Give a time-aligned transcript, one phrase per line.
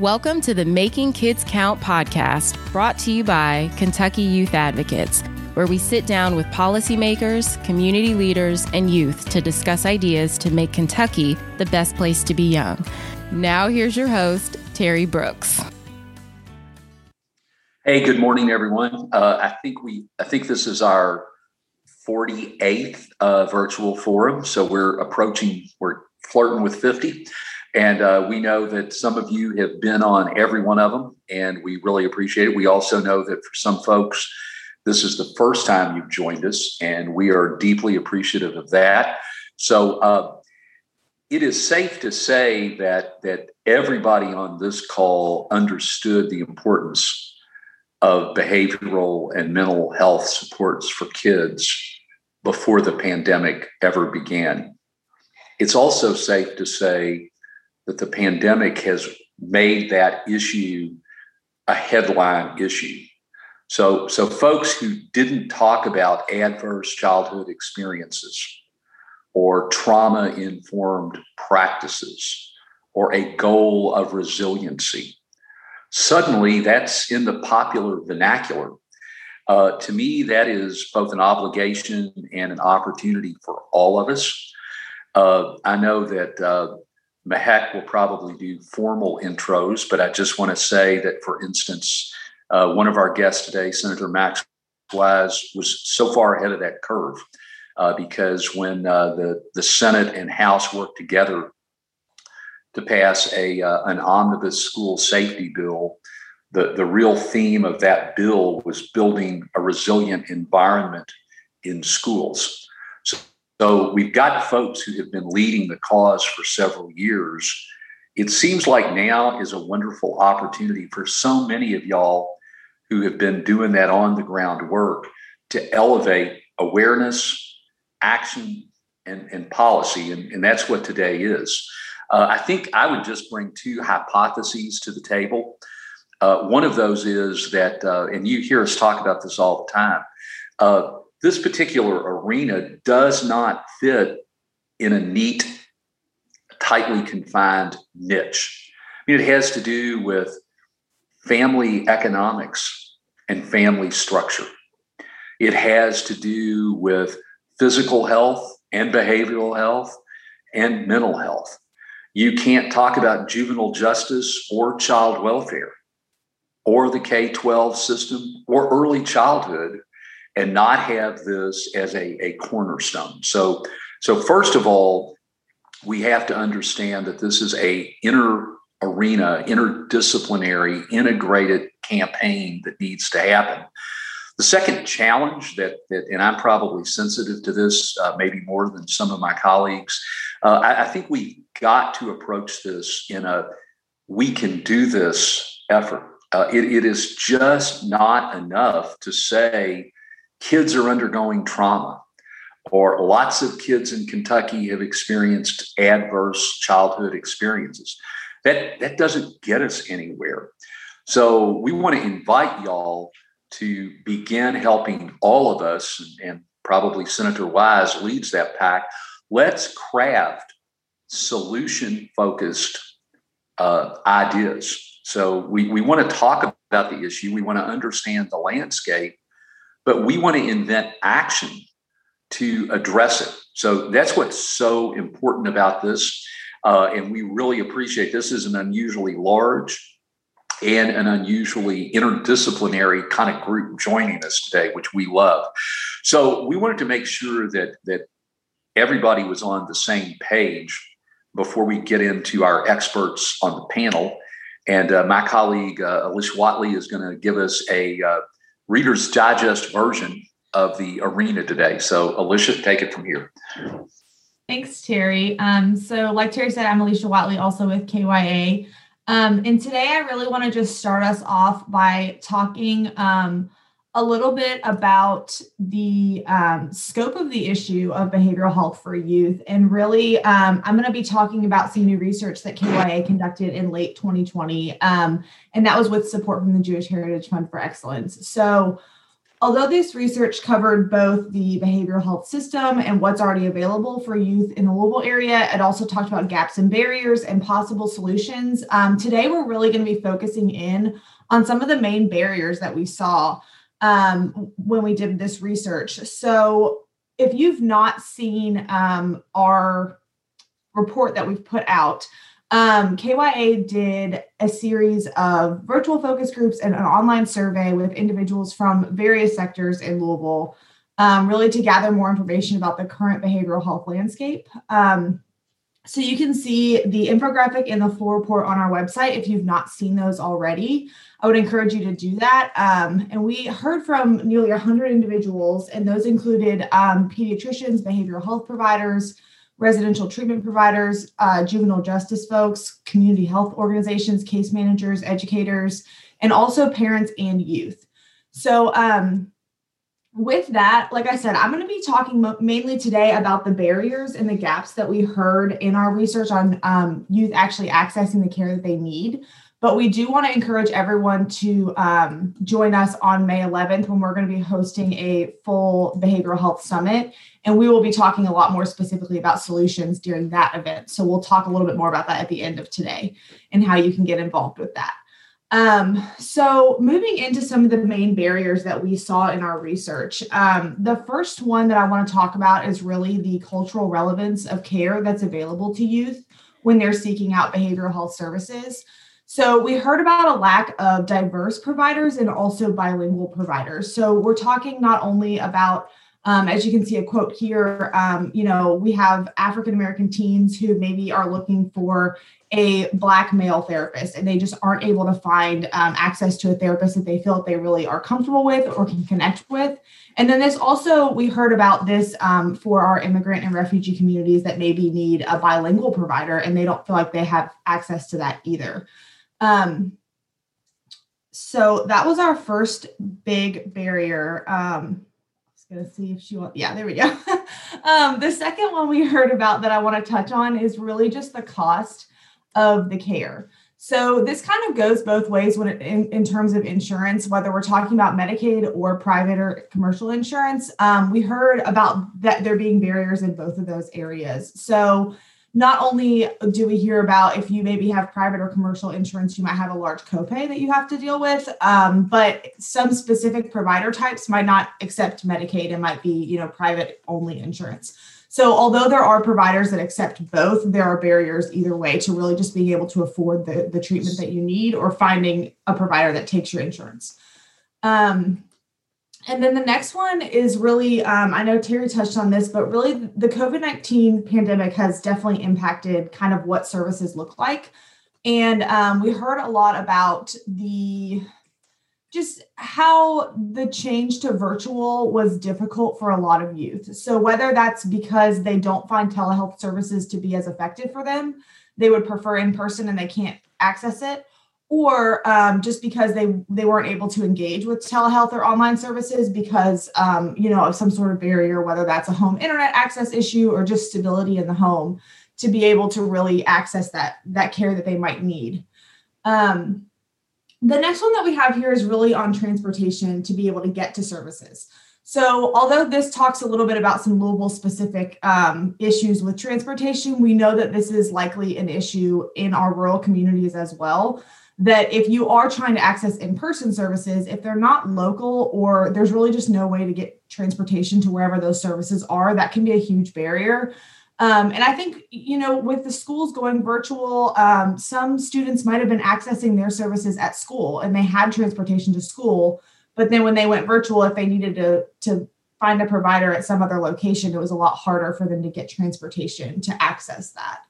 [0.00, 5.20] Welcome to the Making Kids Count podcast, brought to you by Kentucky Youth Advocates,
[5.52, 10.72] where we sit down with policymakers, community leaders, and youth to discuss ideas to make
[10.72, 12.82] Kentucky the best place to be young.
[13.30, 15.60] Now, here's your host, Terry Brooks.
[17.84, 19.10] Hey, good morning, everyone.
[19.12, 21.26] Uh, I think we, I think this is our
[22.08, 25.96] 48th uh, virtual forum, so we're approaching, we're
[26.26, 27.26] flirting with 50.
[27.74, 31.16] And uh, we know that some of you have been on every one of them,
[31.30, 32.56] and we really appreciate it.
[32.56, 34.28] We also know that for some folks,
[34.84, 39.18] this is the first time you've joined us, and we are deeply appreciative of that.
[39.56, 40.36] So uh,
[41.28, 47.36] it is safe to say that that everybody on this call understood the importance
[48.02, 51.70] of behavioral and mental health supports for kids
[52.42, 54.74] before the pandemic ever began.
[55.58, 57.30] It's also safe to say
[57.90, 59.08] that the pandemic has
[59.40, 60.94] made that issue
[61.66, 63.04] a headline issue.
[63.66, 68.40] So, so folks who didn't talk about adverse childhood experiences
[69.34, 72.52] or trauma informed practices
[72.94, 75.16] or a goal of resiliency,
[75.90, 78.70] suddenly that's in the popular vernacular.
[79.48, 84.52] Uh, to me, that is both an obligation and an opportunity for all of us.
[85.16, 86.76] Uh, I know that uh,
[87.28, 92.12] Mahek will probably do formal intros, but I just want to say that, for instance,
[92.50, 94.44] uh, one of our guests today, Senator Max
[94.92, 97.16] Wise, was so far ahead of that curve
[97.76, 101.52] uh, because when uh, the the Senate and House worked together
[102.74, 105.96] to pass a uh, an omnibus school safety bill,
[106.52, 111.10] the the real theme of that bill was building a resilient environment
[111.64, 112.66] in schools.
[113.04, 113.18] So
[113.92, 117.54] we've got folks who have been leading the cause for several years.
[118.16, 122.30] It seems like now is a wonderful opportunity for so many of y'all
[122.88, 125.08] who have been doing that on the ground work
[125.50, 127.58] to elevate awareness,
[128.00, 128.68] action,
[129.04, 130.10] and, and policy.
[130.10, 131.70] And, and that's what today is.
[132.08, 135.58] Uh, I think I would just bring two hypotheses to the table.
[136.22, 139.66] Uh, one of those is that, uh, and you hear us talk about this all
[139.66, 140.02] the time,
[140.58, 140.92] uh,
[141.22, 144.18] this particular arena does not fit
[144.78, 145.44] in a neat,
[146.60, 148.72] tightly confined niche.
[149.06, 150.34] I mean, it has to do with
[151.24, 152.96] family economics
[153.28, 154.46] and family structure.
[155.38, 157.16] It has to do with
[157.58, 159.94] physical health and behavioral health
[160.54, 161.58] and mental health.
[162.14, 165.72] You can't talk about juvenile justice or child welfare
[166.64, 169.80] or the K 12 system or early childhood
[170.36, 173.22] and not have this as a, a cornerstone.
[173.22, 173.64] So,
[174.00, 175.16] so first of all,
[175.84, 183.10] we have to understand that this is a inner arena, interdisciplinary, integrated campaign that needs
[183.10, 183.64] to happen.
[184.38, 188.88] The second challenge that, that and I'm probably sensitive to this, uh, maybe more than
[188.88, 190.02] some of my colleagues,
[190.42, 193.48] uh, I, I think we got to approach this in a
[194.08, 196.04] we can do this effort.
[196.32, 199.92] Uh, it, it is just not enough to say
[200.40, 202.02] kids are undergoing trauma,
[202.70, 207.96] or lots of kids in Kentucky have experienced adverse childhood experiences.
[208.44, 210.50] That, that doesn't get us anywhere.
[211.06, 213.10] So we want to invite y'all
[213.52, 218.86] to begin helping all of us, and probably Senator Wise leads that pack.
[219.30, 220.54] Let's craft
[221.08, 222.78] solution focused
[223.58, 225.00] uh, ideas.
[225.02, 229.18] So we, we want to talk about the issue, we want to understand the landscape,
[229.84, 231.50] but we want to invent action
[232.30, 233.34] to address it.
[233.54, 236.26] So that's what's so important about this.
[236.64, 239.78] Uh, and we really appreciate this is an unusually large
[240.62, 245.46] and an unusually interdisciplinary kind of group joining us today, which we love.
[246.02, 248.02] So we wanted to make sure that that
[248.76, 250.78] everybody was on the same page
[251.34, 254.18] before we get into our experts on the panel.
[254.68, 258.20] And uh, my colleague uh, Alicia Watley is going to give us a uh,
[258.70, 260.22] Reader's Digest version
[260.54, 261.80] of the arena today.
[261.80, 263.32] So, Alicia, take it from here.
[264.48, 265.36] Thanks, Terry.
[265.40, 268.66] Um, so, like Terry said, I'm Alicia Watley, also with KYA.
[269.08, 273.50] Um, and today I really want to just start us off by talking um,
[273.94, 279.42] a little bit about the um, scope of the issue of behavioral health for youth.
[279.48, 283.52] And really, um, I'm going to be talking about some new research that KYA conducted
[283.52, 284.80] in late 2020.
[284.80, 288.28] Um, and that was with support from the Jewish Heritage Fund for Excellence.
[288.28, 288.80] So,
[289.42, 294.52] Although this research covered both the behavioral health system and what's already available for youth
[294.52, 298.64] in the Louisville area, it also talked about gaps and barriers and possible solutions.
[298.68, 301.00] Um, today, we're really going to be focusing in
[301.30, 303.40] on some of the main barriers that we saw
[303.80, 305.98] um, when we did this research.
[306.00, 306.82] So,
[307.18, 309.98] if you've not seen um, our
[310.74, 312.06] report that we've put out,
[312.50, 318.52] um, KYA did a series of virtual focus groups and an online survey with individuals
[318.52, 320.56] from various sectors in Louisville,
[320.98, 324.48] um, really to gather more information about the current behavioral health landscape.
[324.68, 325.22] Um,
[325.86, 329.46] so you can see the infographic in the full report on our website if you've
[329.46, 330.90] not seen those already.
[331.20, 332.52] I would encourage you to do that.
[332.56, 338.46] Um, and we heard from nearly 100 individuals, and those included um, pediatricians, behavioral health
[338.46, 339.18] providers,
[339.56, 345.84] residential treatment providers, uh, juvenile justice folks, community health organizations, case managers, educators,
[346.20, 347.86] and also parents and youth.
[348.32, 349.32] So, um,
[350.14, 354.14] with that, like I said, I'm going to be talking mainly today about the barriers
[354.14, 358.28] and the gaps that we heard in our research on um, youth actually accessing the
[358.28, 359.24] care that they need.
[359.60, 364.00] But we do want to encourage everyone to um, join us on May 11th when
[364.00, 367.14] we're going to be hosting a full behavioral health summit.
[367.44, 370.90] And we will be talking a lot more specifically about solutions during that event.
[370.90, 373.14] So we'll talk a little bit more about that at the end of today
[373.52, 374.94] and how you can get involved with that.
[375.52, 380.22] Um, so moving into some of the main barriers that we saw in our research,
[380.30, 384.46] um, the first one that I want to talk about is really the cultural relevance
[384.46, 386.24] of care that's available to youth
[386.62, 388.84] when they're seeking out behavioral health services.
[389.26, 393.92] So we heard about a lack of diverse providers and also bilingual providers.
[393.94, 395.90] So we're talking not only about
[396.24, 400.10] um, as you can see a quote here, um, you know, we have African American
[400.10, 402.18] teens who maybe are looking for
[402.52, 406.54] a black male therapist and they just aren't able to find um, access to a
[406.54, 409.78] therapist that they feel that they really are comfortable with or can connect with.
[410.16, 414.42] And then this also, we heard about this um, for our immigrant and refugee communities
[414.42, 418.18] that maybe need a bilingual provider and they don't feel like they have access to
[418.18, 418.88] that either.
[419.40, 419.92] Um,
[421.30, 422.86] so that was our first
[423.24, 424.44] big barrier.
[424.48, 425.06] Um,
[425.70, 427.04] going to see if she wants, yeah, there we go.
[427.84, 431.08] um, the second one we heard about that I want to touch on is really
[431.08, 432.06] just the cost
[432.54, 433.50] of the care.
[433.82, 437.50] So this kind of goes both ways when it, in, in terms of insurance, whether
[437.50, 440.70] we're talking about Medicaid or private or commercial insurance.
[440.78, 444.52] Um, we heard about that there being barriers in both of those areas.
[444.60, 445.16] So
[445.54, 449.44] not only do we hear about if you maybe have private or commercial insurance, you
[449.44, 453.50] might have a large copay that you have to deal with, um, but some specific
[453.50, 457.98] provider types might not accept Medicaid and might be, you know, private only insurance.
[458.32, 462.36] So, although there are providers that accept both, there are barriers either way to really
[462.36, 466.12] just being able to afford the, the treatment that you need or finding a provider
[466.12, 467.18] that takes your insurance.
[467.82, 468.44] Um,
[469.26, 472.70] and then the next one is really, um, I know Terry touched on this, but
[472.70, 477.72] really the COVID 19 pandemic has definitely impacted kind of what services look like.
[478.24, 481.20] And um, we heard a lot about the
[482.12, 486.94] just how the change to virtual was difficult for a lot of youth.
[486.96, 491.42] So, whether that's because they don't find telehealth services to be as effective for them,
[491.76, 494.26] they would prefer in person and they can't access it,
[494.68, 499.28] or um, just because they they weren't able to engage with telehealth or online services
[499.28, 503.12] because um, you know of some sort of barrier whether that's a home internet access
[503.12, 505.00] issue or just stability in the home
[505.36, 508.64] to be able to really access that that care that they might need
[509.24, 509.86] um,
[510.62, 513.68] the next one that we have here is really on transportation to be able to
[513.68, 514.68] get to services.
[515.02, 520.20] So, although this talks a little bit about some Louisville specific um, issues with transportation,
[520.20, 524.22] we know that this is likely an issue in our rural communities as well
[524.60, 529.10] that if you are trying to access in-person services if they're not local or there's
[529.10, 532.72] really just no way to get transportation to wherever those services are that can be
[532.72, 533.74] a huge barrier
[534.20, 538.78] um, and i think you know with the schools going virtual um, some students might
[538.78, 542.62] have been accessing their services at school and they had transportation to school
[542.94, 545.28] but then when they went virtual if they needed to to
[545.60, 548.48] find a provider at some other location it was a lot harder for them to
[548.48, 550.60] get transportation to access that.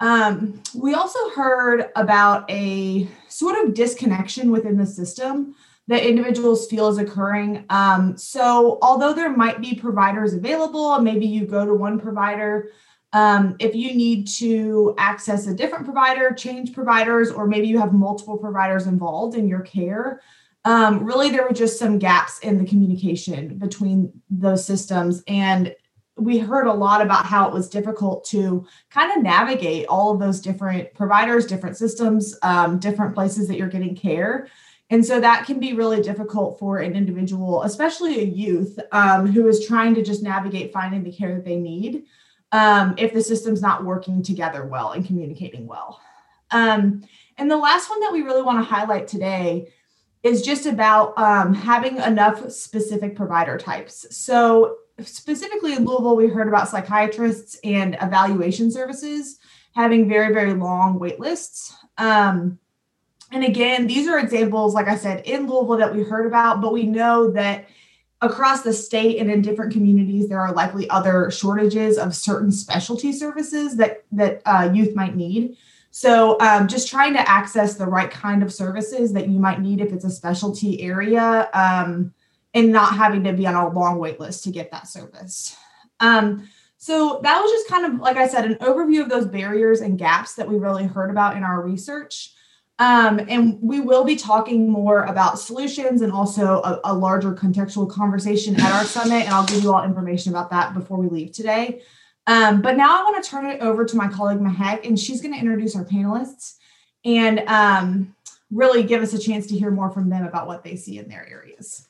[0.00, 5.54] Um, we also heard about a sort of disconnection within the system
[5.88, 7.64] that individuals feel is occurring.
[7.70, 12.70] Um, so, although there might be providers available, maybe you go to one provider.
[13.12, 17.92] Um, if you need to access a different provider, change providers, or maybe you have
[17.92, 20.20] multiple providers involved in your care,
[20.64, 25.22] um, really there were just some gaps in the communication between those systems.
[25.28, 25.74] And
[26.16, 30.18] we heard a lot about how it was difficult to kind of navigate all of
[30.18, 34.48] those different providers, different systems, um, different places that you're getting care.
[34.90, 39.48] And so that can be really difficult for an individual, especially a youth um, who
[39.48, 42.04] is trying to just navigate finding the care that they need
[42.52, 46.00] um, if the system's not working together well and communicating well.
[46.52, 47.02] Um,
[47.36, 49.72] and the last one that we really want to highlight today
[50.22, 54.16] is just about um, having enough specific provider types.
[54.16, 59.38] So, specifically in Louisville, we heard about psychiatrists and evaluation services
[59.74, 61.76] having very, very long wait lists.
[61.98, 62.58] Um,
[63.32, 66.72] and again, these are examples, like I said, in Louisville that we heard about, but
[66.72, 67.66] we know that
[68.22, 73.12] across the state and in different communities, there are likely other shortages of certain specialty
[73.12, 75.56] services that that uh, youth might need.
[75.90, 79.80] So, um, just trying to access the right kind of services that you might need
[79.80, 82.12] if it's a specialty area, um,
[82.54, 85.56] and not having to be on a long wait list to get that service.
[86.00, 89.80] Um, so that was just kind of, like I said, an overview of those barriers
[89.80, 92.32] and gaps that we really heard about in our research.
[92.78, 97.90] Um, and we will be talking more about solutions and also a, a, larger contextual
[97.90, 99.24] conversation at our summit.
[99.24, 101.80] And I'll give you all information about that before we leave today.
[102.26, 105.22] Um, but now I want to turn it over to my colleague Mahek, and she's
[105.22, 106.56] going to introduce our panelists
[107.04, 108.14] and um,
[108.50, 111.08] really give us a chance to hear more from them about what they see in
[111.08, 111.88] their areas.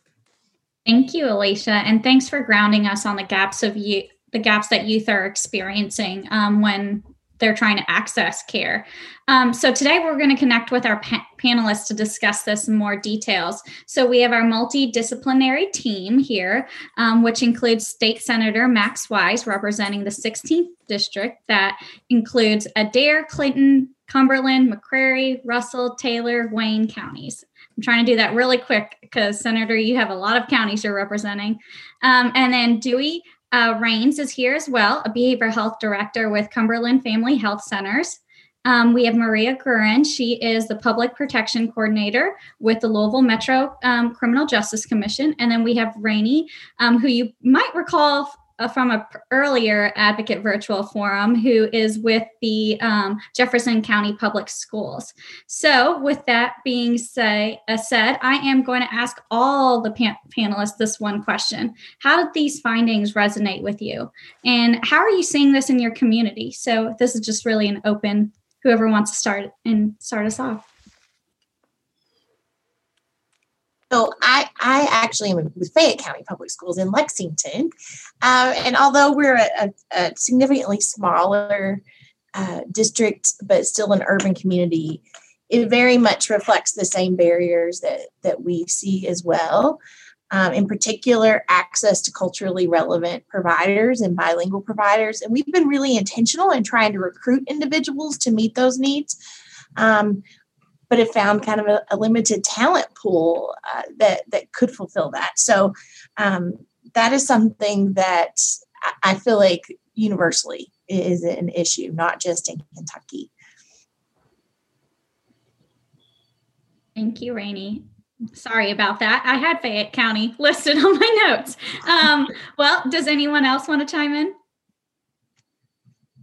[0.87, 4.69] Thank you, Alicia, and thanks for grounding us on the gaps of you, the gaps
[4.69, 7.03] that youth are experiencing um, when
[7.39, 8.87] they're trying to access care.
[9.29, 12.75] Um, so today we're going to connect with our pa- panelists to discuss this in
[12.75, 13.63] more details.
[13.87, 20.05] So we have our multidisciplinary team here, um, which includes State Senator Max Wise representing
[20.05, 21.47] the 16th district.
[21.49, 21.79] That
[22.09, 27.45] includes Adair, Clinton, Cumberland, McCreary, Russell, Taylor, Wayne counties.
[27.77, 30.85] I'm trying to do that really quick because Senator, you have a lot of counties
[30.85, 31.59] you're representing.
[32.03, 33.23] Um, and then Dewey
[33.53, 38.21] uh, Rains is here as well, a behavioral health director with Cumberland Family Health Centers.
[38.65, 40.05] Um, we have Maria Gurin.
[40.05, 45.37] She is the public protection coordinator with the Louisville Metro um, Criminal Justice Commission.
[45.39, 46.49] And then we have Rainey,
[46.81, 48.29] um, who you might recall
[48.73, 55.13] from a earlier advocate virtual forum who is with the um, Jefferson County Public Schools.
[55.47, 60.17] So, with that being say, uh, said, I am going to ask all the pan-
[60.37, 64.11] panelists this one question: How did these findings resonate with you,
[64.45, 66.53] and how are you seeing this in your community?
[66.53, 68.33] So, this is just really an open.
[68.63, 70.76] Whoever wants to start and start us off.
[73.93, 77.71] So I, I actually am with Fayette County Public Schools in Lexington.
[78.21, 81.83] Uh, and although we're a, a, significantly smaller
[82.35, 85.03] uh, district, but still an urban community,
[85.49, 89.79] it very much reflects the same barriers that, that we see as well.
[90.33, 95.23] Um, in particular, access to culturally relevant providers and bilingual providers.
[95.23, 99.17] And we've been really intentional in trying to recruit individuals to meet those needs.
[99.77, 100.25] Um,
[100.89, 105.11] but have found kind of a, a limited talent pool uh, that that could fulfill
[105.11, 105.39] that.
[105.39, 105.75] So
[106.17, 106.55] um,
[106.95, 108.41] that is something that
[109.03, 109.65] I feel like
[109.95, 113.31] universally is an issue, not just in Kentucky.
[116.95, 117.85] Thank you, Rainey.
[118.33, 119.23] Sorry about that.
[119.27, 121.57] I had Fayette County listed on my notes.
[121.87, 124.35] Um, well, does anyone else want to chime in?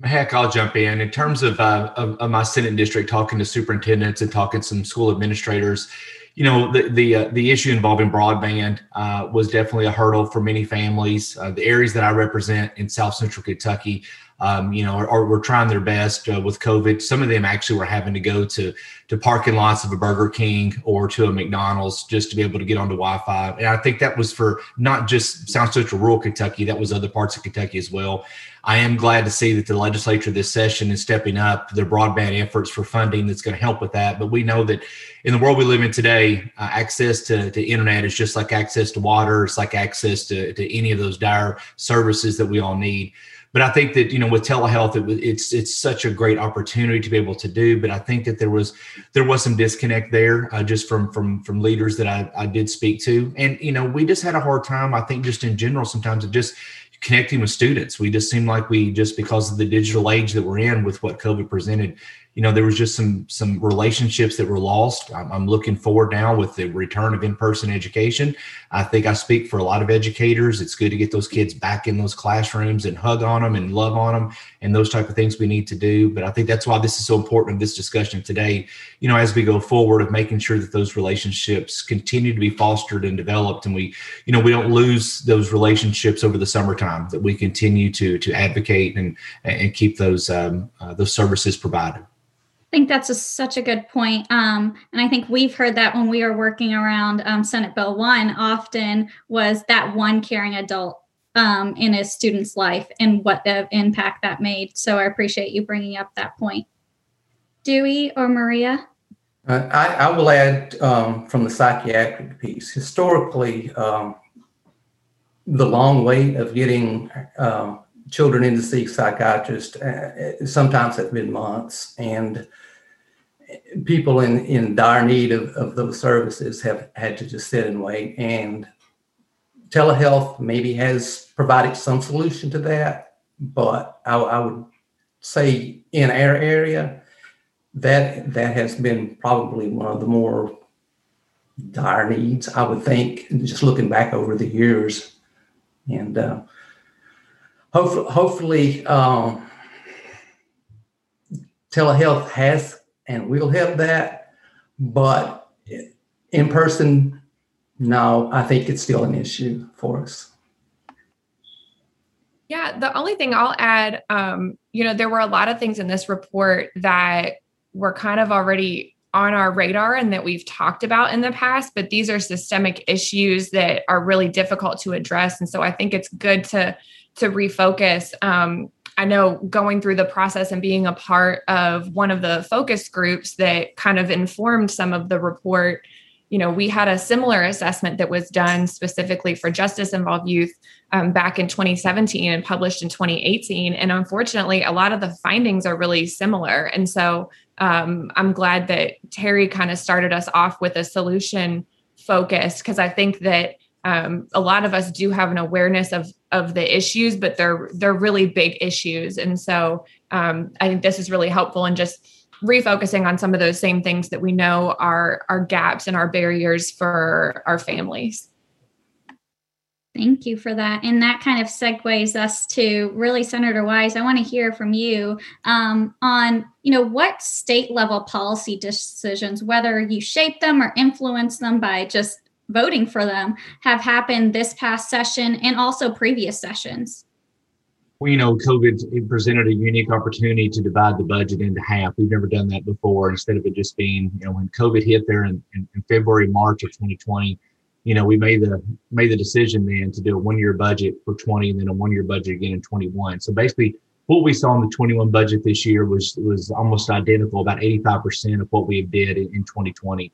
[0.03, 0.99] Heck, I'll jump in.
[0.99, 4.67] In terms of, uh, of, of, my Senate district, talking to superintendents and talking to
[4.67, 5.87] some school administrators,
[6.35, 10.41] you know, the the uh, the issue involving broadband uh, was definitely a hurdle for
[10.41, 11.37] many families.
[11.37, 14.03] Uh, the areas that I represent in South Central Kentucky,
[14.43, 17.01] um, you know, are, are, were trying their best uh, with COVID.
[17.01, 18.73] Some of them actually were having to go to
[19.07, 22.59] to parking lots of a Burger King or to a McDonald's just to be able
[22.59, 23.51] to get onto Wi-Fi.
[23.57, 27.07] And I think that was for not just South Central rural Kentucky; that was other
[27.07, 28.25] parts of Kentucky as well.
[28.65, 32.39] I am glad to see that the legislature this session is stepping up their broadband
[32.41, 34.19] efforts for funding that's going to help with that.
[34.19, 34.83] But we know that
[35.23, 38.51] in the world we live in today, uh, access to, to internet is just like
[38.51, 39.45] access to water.
[39.45, 43.13] It's like access to, to any of those dire services that we all need.
[43.53, 46.99] But I think that you know with telehealth, it, it's it's such a great opportunity
[46.99, 47.79] to be able to do.
[47.79, 48.73] But I think that there was
[49.13, 52.67] there was some disconnect there, uh, just from from from leaders that I, I did
[52.67, 54.95] speak to, and you know we just had a hard time.
[54.95, 56.55] I think just in general sometimes just
[57.03, 57.99] connecting with students.
[57.99, 61.03] We just seem like we just because of the digital age that we're in with
[61.03, 61.97] what COVID presented,
[62.35, 65.13] you know, there was just some some relationships that were lost.
[65.13, 68.35] I'm, I'm looking forward now with the return of in-person education.
[68.71, 70.59] I think I speak for a lot of educators.
[70.59, 73.75] It's good to get those kids back in those classrooms and hug on them and
[73.75, 76.09] love on them and those type of things we need to do.
[76.09, 78.67] But I think that's why this is so important in this discussion today.
[78.99, 82.49] You know, as we go forward of making sure that those relationships continue to be
[82.49, 83.93] fostered and developed, and we,
[84.25, 87.09] you know, we don't lose those relationships over the summertime.
[87.11, 92.03] That we continue to to advocate and and keep those um, uh, those services provided.
[92.73, 94.25] Think that's a, such a good point.
[94.31, 97.95] Um, and I think we've heard that when we were working around um, Senate Bill
[97.95, 100.99] 1 often was that one caring adult
[101.35, 104.75] um, in a student's life and what the impact that made.
[104.75, 106.65] So I appreciate you bringing up that point.
[107.63, 108.87] Dewey or Maria?
[109.47, 112.71] Uh, I, I, will add um, from the psychiatric piece.
[112.71, 114.15] Historically, um,
[115.45, 121.31] the long wait of getting um, children in to see psychiatrists uh, sometimes have been
[121.31, 122.47] months, and
[123.85, 127.81] people in, in dire need of, of those services have had to just sit and
[127.81, 128.15] wait.
[128.17, 128.67] And
[129.69, 134.65] telehealth maybe has provided some solution to that, but I, I would
[135.19, 137.01] say in our area,
[137.73, 140.59] that that has been probably one of the more
[141.71, 142.47] dire needs.
[142.49, 145.15] I would think, just looking back over the years,
[145.89, 146.41] and uh,
[147.73, 149.49] hopefully, hopefully, um,
[151.71, 154.33] telehealth has and we'll have that,
[154.79, 155.49] but
[156.31, 157.21] in person,
[157.79, 160.31] no, I think it's still an issue for us.
[162.47, 165.79] Yeah, the only thing I'll add, um, you know, there were a lot of things
[165.79, 167.33] in this report that
[167.73, 171.73] were kind of already on our radar and that we've talked about in the past,
[171.75, 175.39] but these are systemic issues that are really difficult to address.
[175.39, 176.77] And so I think it's good to
[177.15, 178.13] to refocus.
[178.23, 182.45] Um, I know going through the process and being a part of one of the
[182.49, 185.83] focus groups that kind of informed some of the report
[186.33, 190.51] you know, we had a similar assessment that was done specifically for justice involved youth
[190.91, 193.73] um, back in 2017 and published in 2018.
[193.73, 196.65] And unfortunately, a lot of the findings are really similar.
[196.65, 201.67] And so um, I'm glad that Terry kind of started us off with a solution
[201.97, 206.11] focus because I think that um, a lot of us do have an awareness of
[206.31, 209.17] of the issues, but they're they're really big issues.
[209.17, 212.07] And so um, I think this is really helpful in just
[212.43, 216.07] refocusing on some of those same things that we know are are gaps and our
[216.07, 218.29] barriers for our families.
[219.95, 220.83] Thank you for that.
[220.83, 223.95] And that kind of segues us to really Senator Wise.
[223.95, 229.43] I want to hear from you um, on, you know, what state level policy decisions,
[229.43, 234.53] whether you shape them or influence them by just voting for them, have happened this
[234.55, 237.05] past session and also previous sessions
[238.03, 241.93] well, you know, COVID presented a unique opportunity to divide the budget into half.
[241.95, 243.09] We've never done that before.
[243.09, 246.27] Instead of it just being, you know, when COVID hit there in, in, in February,
[246.27, 247.39] March of 2020,
[247.85, 250.95] you know, we made the made the decision then to do a one year budget
[251.05, 253.21] for 20 and then a one year budget again in 21.
[253.21, 253.75] So basically,
[254.07, 258.41] what we saw in the 21 budget this year was was almost identical, about 85%
[258.41, 260.11] of what we did in, in 2020.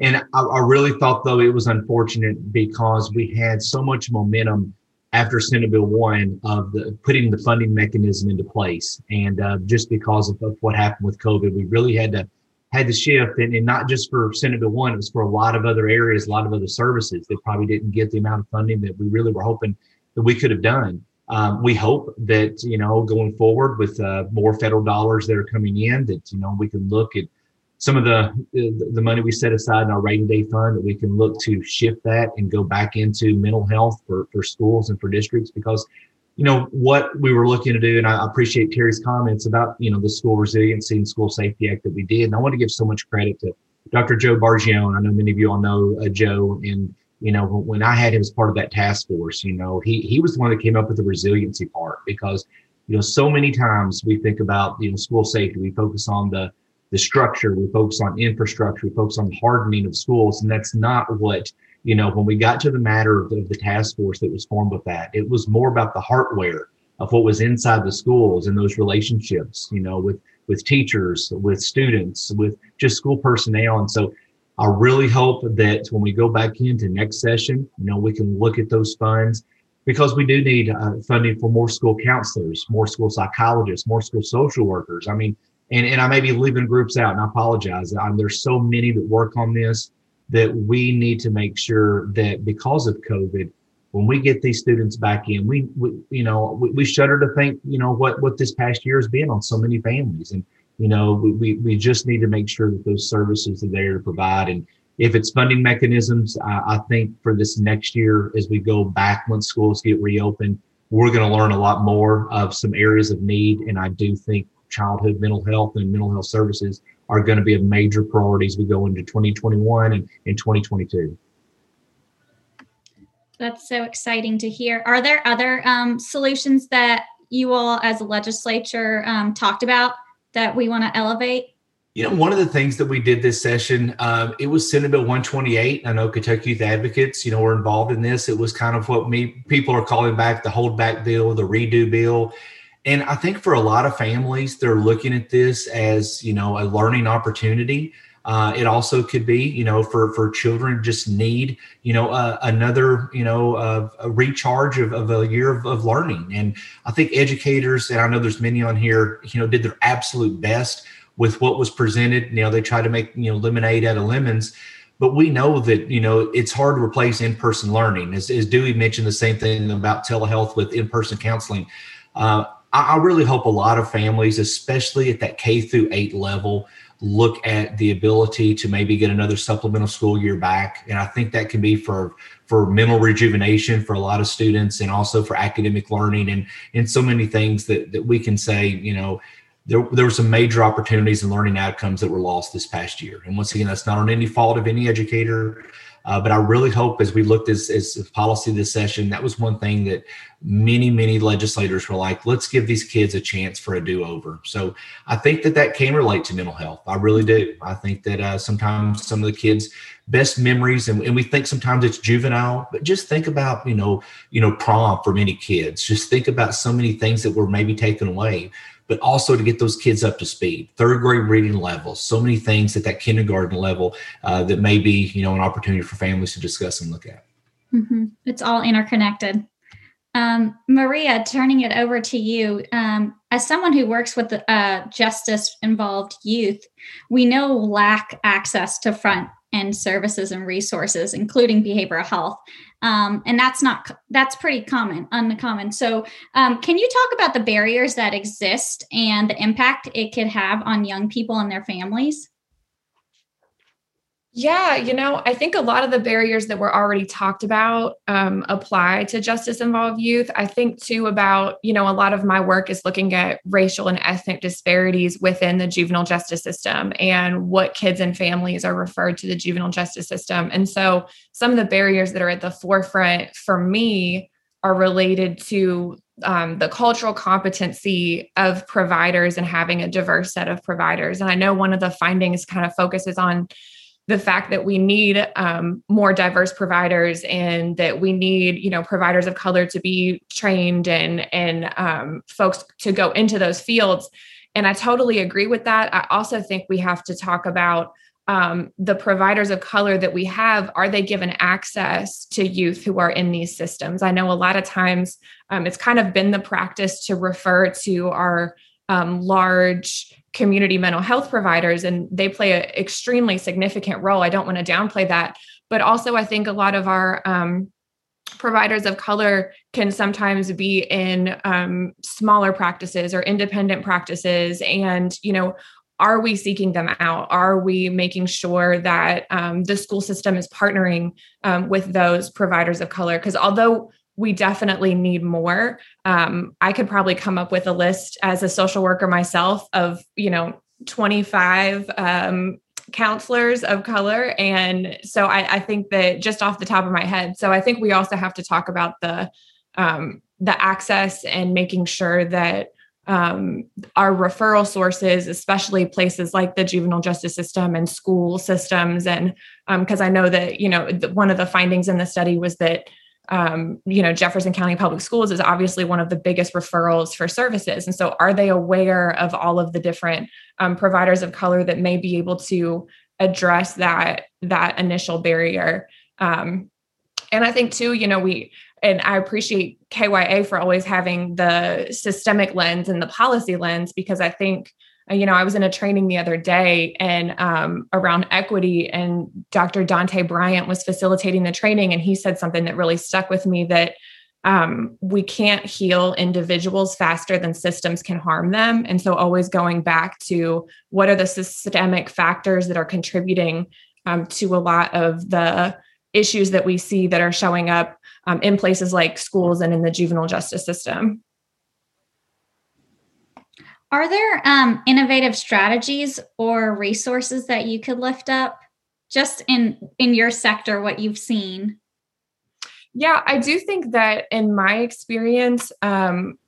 [0.00, 4.74] And I, I really thought though it was unfortunate because we had so much momentum
[5.12, 9.90] after Senate Bill one of the putting the funding mechanism into place, and uh, just
[9.90, 12.28] because of, of, what happened with COVID, we really had to
[12.72, 15.28] had to shift, and, and, not just for Senate Bill one, it was for a
[15.28, 18.40] lot of other areas, a lot of other services that probably didn't get the amount
[18.40, 19.76] of funding that we really were hoping
[20.14, 21.04] that we could have done.
[21.28, 25.44] Um, we hope that you know going forward with uh, more federal dollars that are
[25.44, 27.24] coming in, that you know we can look at
[27.80, 30.94] some of the, the, money we set aside in our rainy day fund that we
[30.94, 35.00] can look to shift that and go back into mental health for, for schools and
[35.00, 35.86] for districts because
[36.36, 39.90] you know what we were looking to do and i appreciate terry's comments about you
[39.90, 42.24] know the school resiliency and school safety act that we did.
[42.24, 43.52] And i want to give so much credit to
[43.90, 44.96] dr joe bargione.
[44.96, 46.60] I know many of you all know uh, joe.
[46.62, 49.80] And you know when i had him as part of that task force you know
[49.80, 52.46] he he was the one that came up with the resiliency part because
[52.88, 55.58] you know so many times we think about you know school safety.
[55.58, 56.52] We focus on the
[56.90, 60.42] the structure, we focus on infrastructure, we focus on hardening of schools.
[60.42, 61.50] And that's not what,
[61.84, 64.32] you know, when we got to the matter of the, of the task force that
[64.32, 67.92] was formed with that, it was more about the hardware of what was inside the
[67.92, 73.78] schools and those relationships, you know, with with teachers, with students, with just school personnel.
[73.78, 74.12] And so
[74.58, 78.36] I really hope that when we go back into next session, you know, we can
[78.36, 79.44] look at those funds
[79.84, 84.22] because we do need uh, funding for more school counselors, more school psychologists, more school
[84.22, 85.06] social workers.
[85.08, 85.36] I mean,
[85.70, 87.94] and, and I may be leaving groups out, and I apologize.
[87.94, 89.92] I'm, there's so many that work on this
[90.28, 93.50] that we need to make sure that because of COVID,
[93.92, 97.28] when we get these students back in, we, we you know, we, we, shudder to
[97.34, 100.44] think, you know, what what this past year has been on so many families, and
[100.78, 104.00] you know, we, we just need to make sure that those services are there to
[104.00, 104.48] provide.
[104.48, 104.66] And
[104.98, 109.24] if it's funding mechanisms, I, I think for this next year, as we go back
[109.28, 110.58] when schools get reopened,
[110.90, 114.16] we're going to learn a lot more of some areas of need, and I do
[114.16, 118.46] think childhood mental health and mental health services are going to be a major priority
[118.46, 121.18] as we go into 2021 and in 2022.
[123.38, 124.82] That's so exciting to hear.
[124.86, 129.94] Are there other um, solutions that you all, as a legislature, um, talked about
[130.34, 131.46] that we want to elevate?
[131.94, 134.92] You know, one of the things that we did this session, uh, it was Senate
[134.92, 135.82] Bill 128.
[135.84, 138.28] I know Kentucky Youth Advocates, you know, were involved in this.
[138.28, 141.42] It was kind of what me people are calling back the hold back bill, the
[141.42, 142.32] redo bill.
[142.86, 146.58] And I think for a lot of families, they're looking at this as, you know,
[146.58, 147.92] a learning opportunity.
[148.24, 152.38] Uh, it also could be, you know, for for children just need, you know, uh,
[152.42, 156.30] another, you know, uh, a recharge of, of a year of, of learning.
[156.34, 159.78] And I think educators, and I know there's many on here, you know, did their
[159.80, 162.30] absolute best with what was presented.
[162.30, 164.54] You know, they try to make, you know, lemonade out of lemons.
[164.98, 168.12] But we know that, you know, it's hard to replace in-person learning.
[168.12, 171.66] As, as Dewey mentioned the same thing about telehealth with in-person counseling.
[172.14, 176.14] Uh, I, I really hope a lot of families, especially at that K through eight
[176.14, 176.68] level,
[177.00, 180.84] look at the ability to maybe get another supplemental school year back.
[180.88, 182.14] And I think that can be for
[182.46, 186.90] for mental rejuvenation for a lot of students and also for academic learning and and
[186.90, 189.20] so many things that that we can say, you know,
[189.66, 193.22] there, there were some major opportunities and learning outcomes that were lost this past year.
[193.24, 195.64] And once again, that's not on any fault of any educator.
[196.04, 199.38] Uh, but I really hope as we looked as, as policy this session, that was
[199.38, 200.04] one thing that
[200.42, 204.40] many, many legislators were like, let's give these kids a chance for a do over.
[204.44, 204.74] So
[205.06, 206.80] I think that that can relate to mental health.
[206.86, 207.54] I really do.
[207.60, 209.68] I think that uh, sometimes some of the kids'
[210.08, 214.02] best memories, and, and we think sometimes it's juvenile, but just think about, you know,
[214.30, 215.82] you know, prom for many kids.
[215.82, 218.50] Just think about so many things that were maybe taken away
[218.90, 220.68] but also to get those kids up to speed.
[220.74, 225.12] Third grade reading levels, so many things at that kindergarten level uh, that may be,
[225.14, 227.24] you know, an opportunity for families to discuss and look at.
[227.72, 228.06] Mm-hmm.
[228.26, 229.46] It's all interconnected.
[230.14, 232.64] Um, Maria, turning it over to you.
[232.72, 236.66] Um, as someone who works with uh, justice involved youth,
[237.10, 242.38] we know lack access to front end services and resources, including behavioral health
[242.82, 245.72] um, and that's not that's pretty common uncommon.
[245.72, 250.28] So um, can you talk about the barriers that exist and the impact it could
[250.28, 252.28] have on young people and their families
[254.32, 257.96] yeah, you know, I think a lot of the barriers that were already talked about
[258.06, 260.30] um, apply to justice involved youth.
[260.36, 263.88] I think too about, you know, a lot of my work is looking at racial
[263.88, 269.18] and ethnic disparities within the juvenile justice system and what kids and families are referred
[269.18, 270.48] to the juvenile justice system.
[270.52, 274.30] And so some of the barriers that are at the forefront for me
[274.62, 280.62] are related to um, the cultural competency of providers and having a diverse set of
[280.62, 281.20] providers.
[281.20, 283.48] And I know one of the findings kind of focuses on
[284.10, 288.82] the fact that we need um, more diverse providers and that we need you know
[288.82, 294.10] providers of color to be trained and and um, folks to go into those fields.
[294.56, 295.94] And i totally agree with that.
[295.94, 297.92] I also think we have to talk about
[298.26, 300.70] um, the providers of color that we have.
[300.74, 304.02] Are they given access to youth who are in these systems?
[304.02, 305.18] I know a lot of times
[305.50, 308.56] um, it's kind of been the practice to refer to our
[308.88, 314.22] um, large community mental health providers and they play an extremely significant role.
[314.22, 315.36] I don't want to downplay that
[315.70, 317.72] but also i think a lot of our um,
[318.38, 325.32] providers of color can sometimes be in um, smaller practices or independent practices and you
[325.32, 325.56] know
[325.98, 327.26] are we seeking them out?
[327.30, 331.12] Are we making sure that um, the school system is partnering
[331.44, 333.18] um, with those providers of color?
[333.18, 335.80] Because although we definitely need more.
[336.04, 339.98] Um, I could probably come up with a list as a social worker myself of,
[340.14, 342.58] you know, 25 um,
[342.92, 344.34] counselors of color.
[344.38, 347.62] And so I, I, think that just off the top of my head, so I
[347.62, 349.30] think we also have to talk about the
[349.76, 352.72] um, the access and making sure that
[353.06, 353.64] um,
[353.96, 359.34] our referral sources, especially places like the juvenile justice system and school systems, and
[359.66, 362.56] because um, I know that you know one of the findings in the study was
[362.56, 362.88] that
[363.30, 367.28] um, you know, Jefferson County Public Schools is obviously one of the biggest referrals for
[367.28, 367.86] services.
[367.86, 371.78] And so, are they aware of all of the different um, providers of color that
[371.78, 372.88] may be able to
[373.20, 375.88] address that that initial barrier?
[376.18, 376.70] Um,
[377.32, 381.88] and I think too, you know, we and I appreciate KYA for always having the
[381.92, 384.72] systemic lens and the policy lens because I think
[385.10, 389.28] you know, I was in a training the other day and um, around equity, and
[389.50, 389.84] Dr.
[389.84, 393.64] Dante Bryant was facilitating the training, and he said something that really stuck with me
[393.64, 393.94] that
[394.44, 398.86] um, we can't heal individuals faster than systems can harm them.
[398.88, 403.66] And so, always going back to what are the systemic factors that are contributing
[404.06, 405.76] um, to a lot of the
[406.12, 409.82] issues that we see that are showing up um, in places like schools and in
[409.82, 411.22] the juvenile justice system.
[413.92, 418.60] Are there um, innovative strategies or resources that you could lift up
[419.10, 421.78] just in in your sector what you've seen?
[422.94, 426.38] Yeah, I do think that in my experience, um,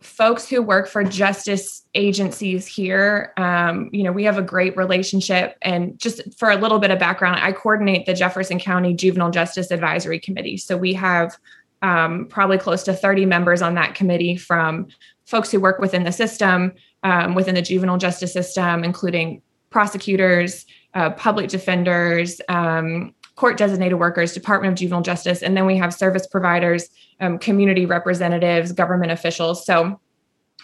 [0.00, 5.56] folks who work for justice agencies here, um, you know, we have a great relationship.
[5.62, 9.70] And just for a little bit of background, I coordinate the Jefferson County Juvenile Justice
[9.70, 10.56] Advisory Committee.
[10.56, 11.36] So we have
[11.82, 14.88] um, probably close to 30 members on that committee from
[15.28, 20.64] folks who work within the system, um, within the juvenile justice system, including prosecutors,
[20.94, 25.92] uh, public defenders, um, court designated workers, Department of Juvenile Justice, and then we have
[25.92, 26.88] service providers,
[27.20, 29.66] um, community representatives, government officials.
[29.66, 30.00] So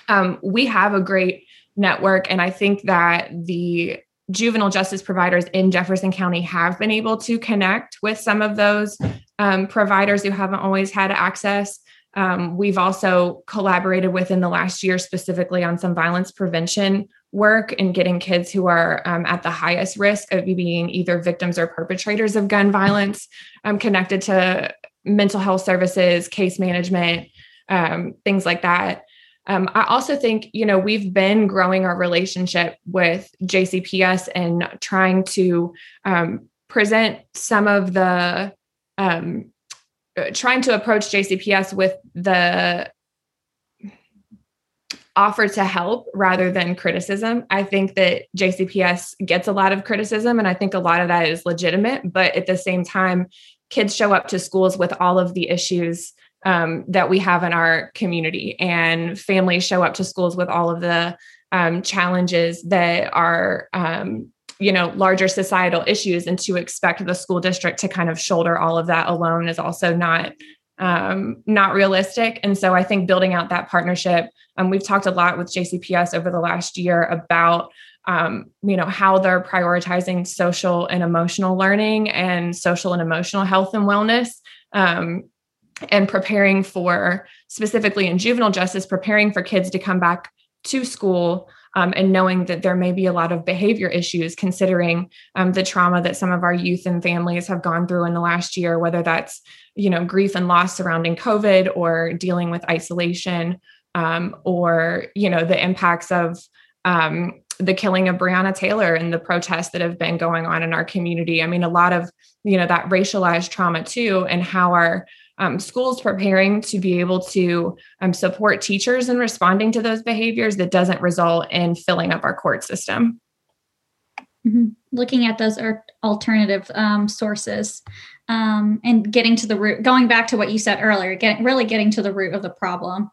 [0.08, 1.44] um, we have a great
[1.76, 4.00] network, and I think that the
[4.30, 8.96] juvenile justice providers in Jefferson County have been able to connect with some of those
[9.38, 11.80] um, providers who haven't always had access.
[12.16, 17.94] Um, we've also collaborated within the last year specifically on some violence prevention work and
[17.94, 22.36] getting kids who are um, at the highest risk of being either victims or perpetrators
[22.36, 23.26] of gun violence
[23.64, 24.72] um, connected to
[25.04, 27.28] mental health services, case management,
[27.68, 29.02] um, things like that.
[29.46, 35.24] Um, I also think, you know, we've been growing our relationship with JCPS and trying
[35.24, 35.74] to
[36.04, 38.54] um, present some of the,
[38.96, 39.52] um,
[40.32, 42.90] trying to approach JCPS with the
[45.16, 47.44] offer to help rather than criticism.
[47.50, 51.08] I think that JCPS gets a lot of criticism, and I think a lot of
[51.08, 52.12] that is legitimate.
[52.12, 53.26] But at the same time,
[53.70, 56.12] kids show up to schools with all of the issues
[56.44, 60.70] um, that we have in our community, and families show up to schools with all
[60.70, 61.16] of the
[61.52, 63.68] um, challenges that are.
[63.72, 68.20] Um, you know larger societal issues and to expect the school district to kind of
[68.20, 70.32] shoulder all of that alone is also not
[70.78, 72.40] um, not realistic.
[72.42, 76.14] And so I think building out that partnership, um, we've talked a lot with JCPS
[76.14, 77.70] over the last year about
[78.06, 83.72] um, you know how they're prioritizing social and emotional learning and social and emotional health
[83.74, 84.28] and wellness
[84.72, 85.24] um,
[85.88, 90.30] and preparing for specifically in juvenile justice preparing for kids to come back
[90.64, 95.10] to school um, and knowing that there may be a lot of behavior issues considering
[95.34, 98.20] um, the trauma that some of our youth and families have gone through in the
[98.20, 99.40] last year whether that's
[99.74, 103.60] you know grief and loss surrounding covid or dealing with isolation
[103.94, 106.38] um, or you know the impacts of
[106.84, 110.72] um, the killing of breonna taylor and the protests that have been going on in
[110.72, 111.42] our community.
[111.42, 112.10] I mean a lot of
[112.42, 115.06] you know that racialized trauma too and how our
[115.38, 120.56] um, schools preparing to be able to um, support teachers in responding to those behaviors
[120.56, 123.20] that doesn't result in filling up our court system.
[124.46, 124.68] Mm-hmm.
[124.92, 125.58] Looking at those
[126.02, 127.82] alternative um, sources
[128.28, 131.64] um, and getting to the root, going back to what you said earlier, getting really
[131.64, 133.10] getting to the root of the problem.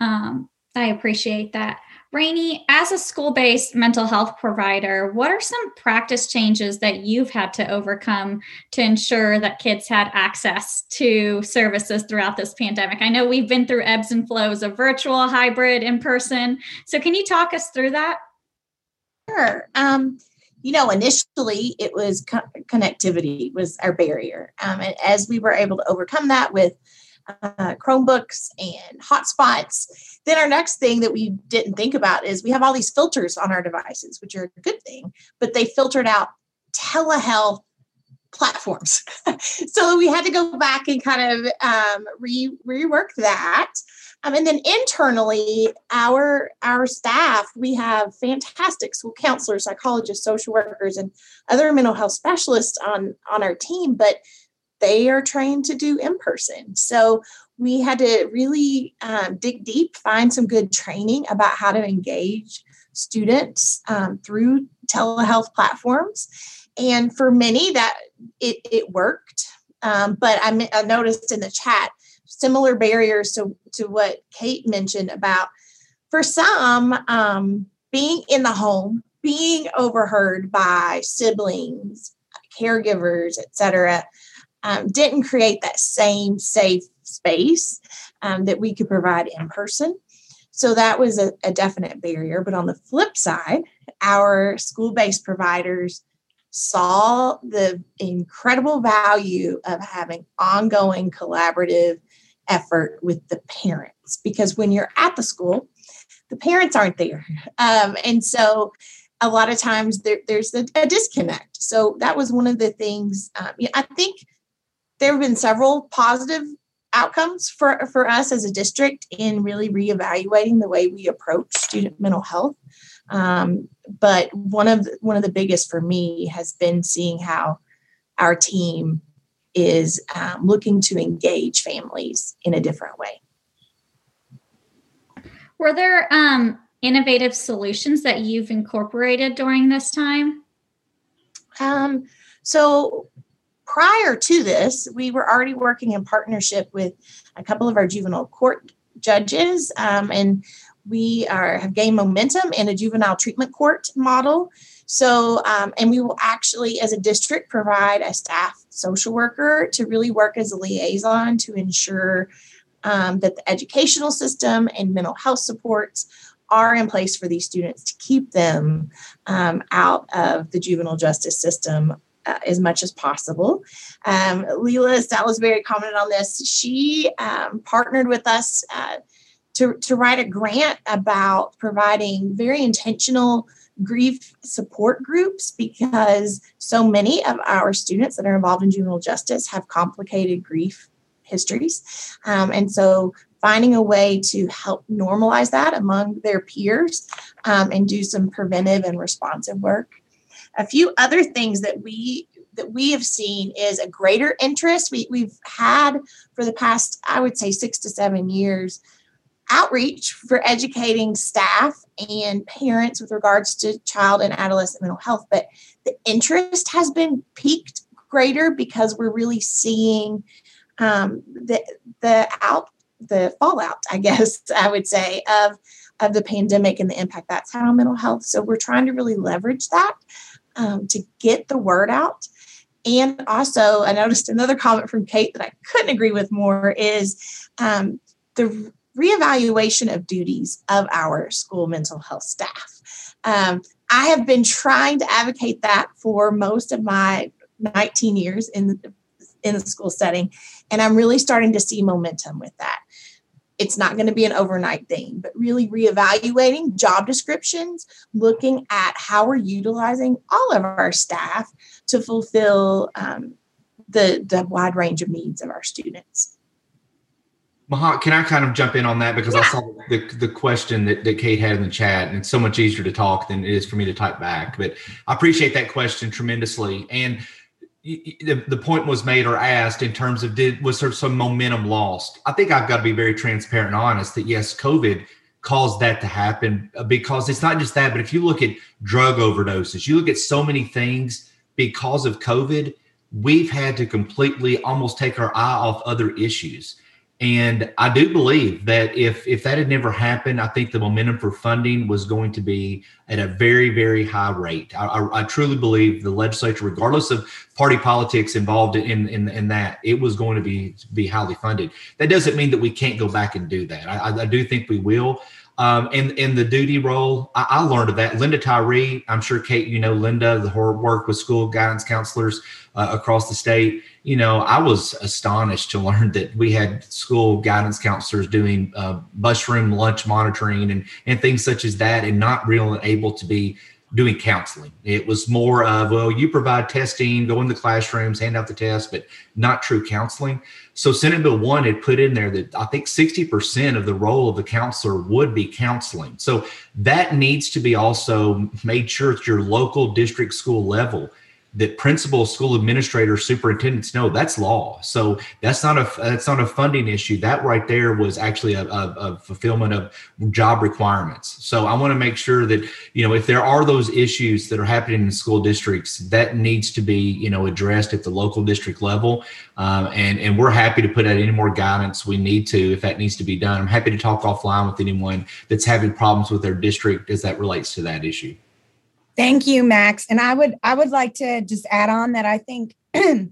[0.00, 1.80] Um, I appreciate that.
[2.16, 7.28] Rainey, as a school based mental health provider, what are some practice changes that you've
[7.28, 13.02] had to overcome to ensure that kids had access to services throughout this pandemic?
[13.02, 16.58] I know we've been through ebbs and flows of virtual, hybrid, in person.
[16.86, 18.16] So, can you talk us through that?
[19.28, 19.68] Sure.
[19.74, 20.16] Um,
[20.62, 25.52] you know, initially it was co- connectivity was our barrier, um, and as we were
[25.52, 26.72] able to overcome that with
[27.28, 29.86] uh, Chromebooks and hotspots.
[30.24, 33.36] Then our next thing that we didn't think about is we have all these filters
[33.36, 36.28] on our devices, which are a good thing, but they filtered out
[36.72, 37.60] telehealth
[38.32, 39.02] platforms.
[39.40, 43.72] so we had to go back and kind of um, re- rework that.
[44.24, 50.96] Um, and then internally, our our staff, we have fantastic school counselors, psychologists, social workers,
[50.96, 51.12] and
[51.48, 53.94] other mental health specialists on on our team.
[53.94, 54.16] But
[54.80, 56.76] they are trained to do in person.
[56.76, 57.22] So
[57.58, 62.62] we had to really um, dig deep, find some good training about how to engage
[62.92, 66.28] students um, through telehealth platforms.
[66.78, 67.96] And for many, that
[68.40, 69.46] it, it worked.
[69.82, 71.90] Um, but I, noticed in the chat
[72.24, 75.48] similar barriers to, to what Kate mentioned about
[76.10, 82.14] for some, um, being in the home, being overheard by siblings,
[82.58, 84.04] caregivers, et cetera,
[84.66, 87.80] um, didn't create that same safe space
[88.22, 89.96] um, that we could provide in person.
[90.50, 92.42] So that was a, a definite barrier.
[92.42, 93.62] But on the flip side,
[94.02, 96.02] our school based providers
[96.50, 102.00] saw the incredible value of having ongoing collaborative
[102.48, 105.68] effort with the parents because when you're at the school,
[106.28, 107.24] the parents aren't there.
[107.58, 108.72] Um, and so
[109.20, 111.62] a lot of times there, there's a, a, disconnect.
[111.62, 114.16] So that was one of the things um, I think
[114.98, 116.42] there have been several positive
[116.92, 122.00] outcomes for, for us as a district in really reevaluating the way we approach student
[122.00, 122.56] mental health.
[123.10, 123.68] Um,
[124.00, 127.58] but one of the, one of the biggest for me has been seeing how
[128.18, 129.02] our team
[129.54, 133.20] is um, looking to engage families in a different way.
[135.58, 140.42] Were there um, innovative solutions that you've incorporated during this time?
[141.60, 142.04] Um,
[142.42, 143.08] so
[143.66, 146.94] prior to this, we were already working in partnership with
[147.36, 150.44] a couple of our juvenile court judges, um, and
[150.88, 154.50] we are have gained momentum in a juvenile treatment court model.
[154.86, 159.86] So, um, and we will actually, as a district, provide a staff social worker to
[159.86, 162.28] really work as a liaison to ensure
[162.84, 166.06] um, that the educational system and mental health supports
[166.50, 168.88] are in place for these students to keep them
[169.26, 171.96] um, out of the juvenile justice system
[172.26, 173.62] uh, as much as possible.
[174.04, 176.46] Um, Leela Salisbury commented on this.
[176.46, 178.96] She um, partnered with us uh,
[179.54, 183.48] to, to write a grant about providing very intentional
[183.82, 189.48] grief support groups because so many of our students that are involved in juvenile justice
[189.48, 190.88] have complicated grief
[191.22, 192.18] histories.
[192.24, 197.06] Um, and so finding a way to help normalize that among their peers
[197.44, 199.90] um, and do some preventive and responsive work.
[200.58, 204.90] A few other things that we that we have seen is a greater interest.
[204.90, 205.98] We, we've had
[206.34, 208.80] for the past, I would say, six to seven years,
[209.50, 211.74] outreach for educating staff
[212.08, 215.26] and parents with regards to child and adolescent mental health.
[215.30, 215.46] But
[215.84, 220.24] the interest has been peaked greater because we're really seeing
[220.78, 221.62] um, the
[222.00, 222.70] the out
[223.00, 225.58] the fallout, I guess I would say, of
[226.00, 228.24] of the pandemic and the impact that's had on mental health.
[228.24, 229.94] So we're trying to really leverage that
[230.56, 232.26] um, to get the word out.
[232.84, 237.48] And also, I noticed another comment from Kate that I couldn't agree with more is
[237.58, 237.98] um,
[238.36, 243.14] the reevaluation of duties of our school mental health staff.
[243.24, 248.68] Um, I have been trying to advocate that for most of my 19 years in
[248.68, 248.92] the,
[249.42, 250.32] in the school setting,
[250.70, 252.78] and I'm really starting to see momentum with that.
[253.58, 258.92] It's not going to be an overnight thing, but really reevaluating job descriptions, looking at
[258.96, 261.50] how we're utilizing all of our staff
[261.86, 263.34] to fulfill um,
[263.88, 266.36] the, the wide range of needs of our students.
[267.70, 269.40] Mahak, can I kind of jump in on that because yeah.
[269.40, 272.38] I saw the, the question that, that Kate had in the chat, and it's so
[272.38, 274.56] much easier to talk than it is for me to type back.
[274.56, 274.76] But
[275.08, 276.86] I appreciate that question tremendously.
[276.90, 277.26] And
[277.86, 281.66] the, the point was made or asked in terms of did was there some momentum
[281.66, 282.18] lost?
[282.26, 285.06] I think I've got to be very transparent and honest that yes, COVID
[285.42, 288.56] caused that to happen uh, because it's not just that, but if you look at
[288.82, 292.74] drug overdoses, you look at so many things because of COVID,
[293.12, 296.80] we've had to completely almost take our eye off other issues
[297.18, 301.18] and I do believe that if if that had never happened, I think the momentum
[301.18, 304.78] for funding was going to be at a very very high rate.
[304.78, 309.48] I, I, I truly believe the legislature, regardless of party politics involved in, in in
[309.48, 311.70] that, it was going to be be highly funded.
[311.96, 313.88] That doesn't mean that we can't go back and do that.
[313.88, 315.22] I, I do think we will.
[315.58, 318.18] Um, and in the duty role, I, I, learned of that.
[318.18, 322.42] Linda Tyree, I'm sure Kate, you know Linda, the work with school guidance counselors
[322.74, 323.82] uh, across the state.
[324.06, 329.00] You know, I was astonished to learn that we had school guidance counselors doing uh,
[329.14, 333.26] bus room lunch monitoring and and things such as that, and not really able to
[333.26, 333.56] be
[333.96, 334.70] doing counseling.
[334.84, 338.54] It was more of, well, you provide testing, go in the classrooms, hand out the
[338.54, 340.40] test, but not true counseling.
[340.74, 344.28] So Senate Bill 1 had put in there that I think 60% of the role
[344.28, 346.14] of the counselor would be counseling.
[346.18, 351.10] So that needs to be also made sure at your local district school level
[351.56, 354.78] that principals, school administrators, superintendents know that's law.
[354.82, 357.16] So that's not a that's not a funding issue.
[357.16, 359.92] That right there was actually a, a, a, fulfillment of
[360.30, 361.42] job requirements.
[361.44, 364.60] So I want to make sure that you know if there are those issues that
[364.60, 368.44] are happening in school districts, that needs to be you know addressed at the local
[368.44, 369.24] district level.
[369.56, 372.82] Um, and and we're happy to put out any more guidance we need to if
[372.82, 373.62] that needs to be done.
[373.62, 377.38] I'm happy to talk offline with anyone that's having problems with their district as that
[377.40, 378.36] relates to that issue.
[379.16, 380.06] Thank you, Max.
[380.10, 383.30] And I would I would like to just add on that I think on,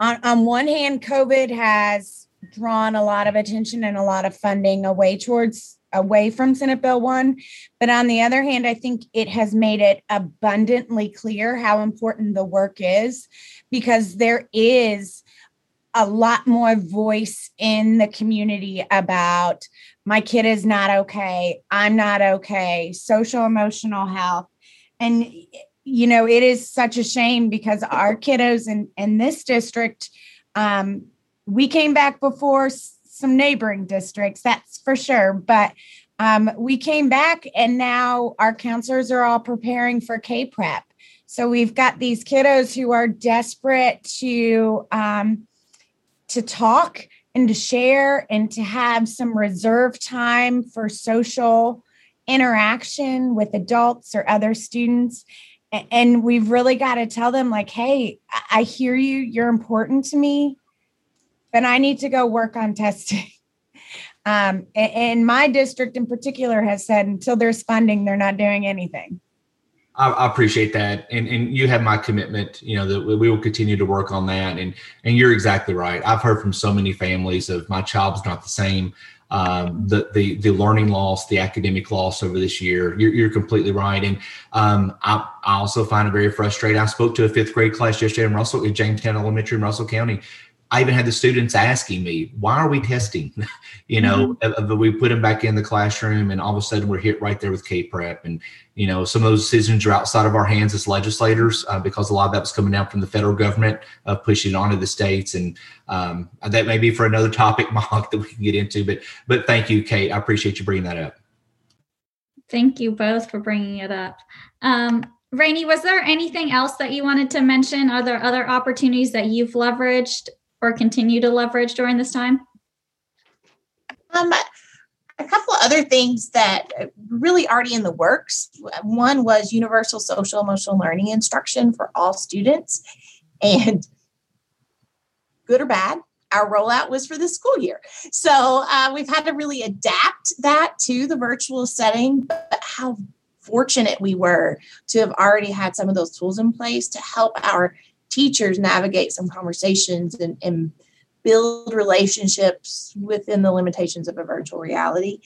[0.00, 4.86] on one hand, COVID has drawn a lot of attention and a lot of funding
[4.86, 7.36] away towards away from Senate Bill 1.
[7.80, 12.34] But on the other hand, I think it has made it abundantly clear how important
[12.34, 13.26] the work is
[13.70, 15.24] because there is
[15.94, 19.66] a lot more voice in the community about
[20.04, 24.46] my kid is not okay, I'm not okay, social emotional health
[25.00, 25.26] and
[25.84, 30.10] you know it is such a shame because our kiddos in in this district
[30.54, 31.06] um,
[31.46, 35.72] we came back before some neighboring districts that's for sure but
[36.20, 40.84] um, we came back and now our counselors are all preparing for k prep
[41.26, 45.46] so we've got these kiddos who are desperate to um,
[46.28, 51.84] to talk and to share and to have some reserve time for social
[52.28, 55.24] interaction with adults or other students
[55.90, 58.18] and we've really got to tell them like hey
[58.50, 60.56] i hear you you're important to me
[61.52, 63.24] but i need to go work on testing
[64.26, 69.20] um, and, my district in particular has said until there's funding they're not doing anything
[69.98, 72.62] I, appreciate that, and and you have my commitment.
[72.62, 74.72] You know that we will continue to work on that, and
[75.02, 76.00] and you're exactly right.
[76.06, 78.94] I've heard from so many families of my child's not the same.
[79.30, 82.98] Um, the the the learning loss, the academic loss over this year.
[82.98, 84.18] You're, you're completely right, and
[84.54, 86.80] um, I, I also find it very frustrating.
[86.80, 89.86] I spoke to a fifth grade class yesterday in Russell, in Jamestown Elementary in Russell
[89.86, 90.22] County,
[90.70, 93.32] I even had the students asking me, why are we testing?
[93.88, 94.76] you know, mm-hmm.
[94.76, 97.40] we put them back in the classroom and all of a sudden we're hit right
[97.40, 98.24] there with K prep.
[98.26, 98.40] And,
[98.74, 102.10] you know, some of those decisions are outside of our hands as legislators uh, because
[102.10, 104.56] a lot of that was coming down from the federal government of uh, pushing it
[104.56, 105.34] onto the states.
[105.34, 105.58] And
[105.88, 108.84] um, that may be for another topic, Mark, that we can get into.
[108.84, 110.12] But, but thank you, Kate.
[110.12, 111.14] I appreciate you bringing that up.
[112.50, 114.18] Thank you both for bringing it up.
[114.62, 117.90] Um, Rainey, was there anything else that you wanted to mention?
[117.90, 120.28] Are there other opportunities that you've leveraged
[120.60, 122.40] or continue to leverage during this time?
[124.10, 124.32] Um,
[125.18, 126.68] a couple other things that
[127.08, 128.50] really already in the works.
[128.82, 132.82] One was universal social emotional learning instruction for all students.
[133.42, 133.86] And
[135.46, 135.98] good or bad,
[136.32, 137.80] our rollout was for the school year.
[138.12, 142.20] So uh, we've had to really adapt that to the virtual setting.
[142.20, 142.98] But how
[143.40, 147.32] fortunate we were to have already had some of those tools in place to help
[147.44, 147.74] our
[148.18, 150.72] teachers navigate some conversations and, and
[151.22, 155.20] build relationships within the limitations of a virtual reality.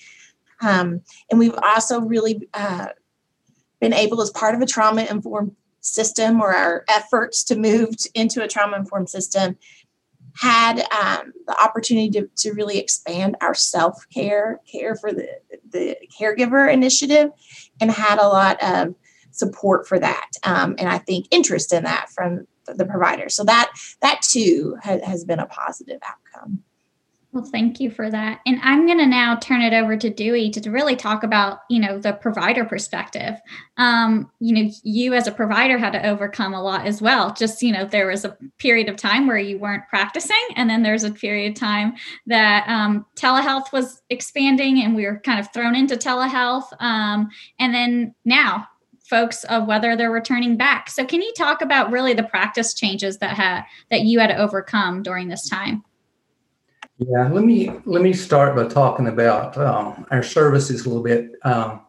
[0.61, 2.89] Um, and we've also really uh,
[3.81, 8.43] been able, as part of a trauma informed system or our efforts to move into
[8.43, 9.57] a trauma informed system,
[10.35, 15.29] had um, the opportunity to, to really expand our self care, care for the,
[15.71, 17.31] the caregiver initiative,
[17.81, 18.95] and had a lot of
[19.33, 20.31] support for that.
[20.45, 23.29] Um, and I think interest in that from the provider.
[23.29, 26.63] So that that too has, has been a positive outcome.
[27.33, 28.41] Well, thank you for that.
[28.45, 31.81] And I'm going to now turn it over to Dewey to really talk about, you
[31.81, 33.41] know, the provider perspective.
[33.79, 37.33] Um, you know, you as a provider had to overcome a lot as well.
[37.33, 40.83] Just, you know, there was a period of time where you weren't practicing, and then
[40.83, 41.95] there's a period of time
[42.27, 46.67] that um, telehealth was expanding, and we were kind of thrown into telehealth.
[46.81, 48.69] Um, and then now
[49.13, 50.89] folks of whether they're returning back.
[50.89, 55.03] So can you talk about really the practice changes that that you had to overcome
[55.03, 55.85] during this time?
[56.97, 61.33] Yeah, let me let me start by talking about um, our services a little bit.
[61.45, 61.83] Um,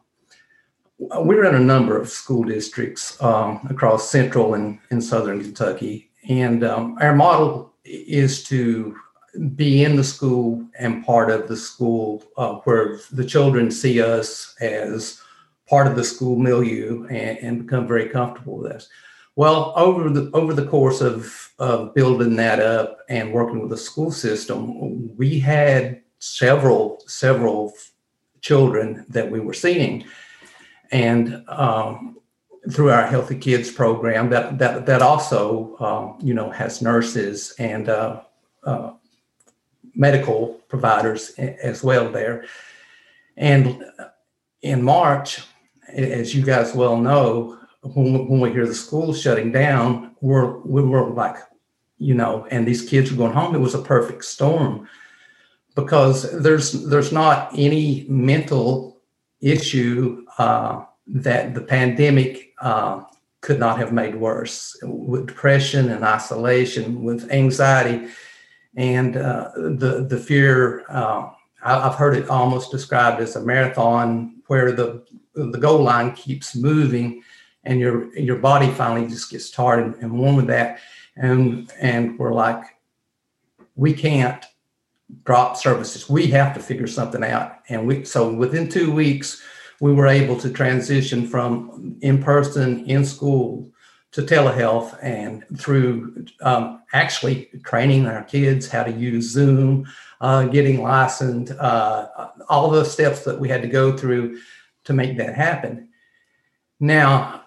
[0.99, 6.65] we're in a number of school districts um, across central and, and southern Kentucky, and
[6.65, 8.97] um, our model is to
[9.55, 14.55] be in the school and part of the school uh, where the children see us
[14.59, 15.22] as
[15.73, 18.89] part of the school milieu and, and become very comfortable with this.
[19.35, 23.85] Well, over the over the course of of building that up and working with the
[23.89, 24.59] school system,
[25.17, 27.73] we had several several
[28.41, 30.05] children that we were seeing,
[30.91, 32.17] and um,
[32.71, 37.89] through our Healthy Kids program, that that that also um, you know has nurses and
[37.89, 38.21] uh,
[38.63, 38.91] uh,
[39.95, 41.31] medical providers
[41.71, 42.45] as well there,
[43.35, 43.83] and
[44.61, 45.41] in March
[45.93, 50.81] as you guys well know, when, when we hear the schools shutting down, we're we
[50.81, 51.37] were like,
[51.97, 53.55] you know, and these kids are going home.
[53.55, 54.87] It was a perfect storm
[55.75, 59.01] because there's there's not any mental
[59.41, 63.03] issue uh, that the pandemic uh,
[63.41, 68.07] could not have made worse with depression and isolation, with anxiety,
[68.75, 70.85] and uh, the the fear.
[70.89, 71.29] Uh,
[71.65, 75.05] I've heard it almost described as a marathon where the
[75.35, 77.23] the goal line keeps moving
[77.63, 80.79] and your your body finally just gets tired and, and warm with that.
[81.15, 82.63] And and we're like
[83.75, 84.45] we can't
[85.25, 87.59] drop services we have to figure something out.
[87.69, 89.41] And we so within two weeks
[89.79, 93.69] we were able to transition from in person in school
[94.11, 99.87] to telehealth and through um, actually training our kids how to use zoom
[100.21, 104.39] uh, getting licensed uh, all the steps that we had to go through
[104.85, 105.89] to make that happen.
[106.79, 107.43] Now,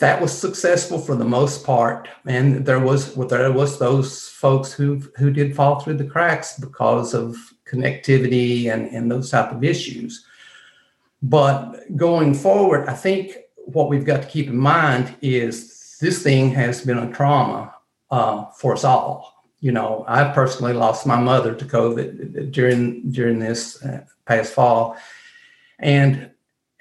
[0.00, 5.00] that was successful for the most part, and there was there was those folks who
[5.16, 10.26] who did fall through the cracks because of connectivity and, and those type of issues.
[11.22, 16.50] But going forward, I think what we've got to keep in mind is this thing
[16.50, 17.74] has been a trauma
[18.10, 19.34] uh, for us all.
[19.64, 24.98] you know, I personally lost my mother to COVID during during this uh, past fall,
[25.78, 26.30] and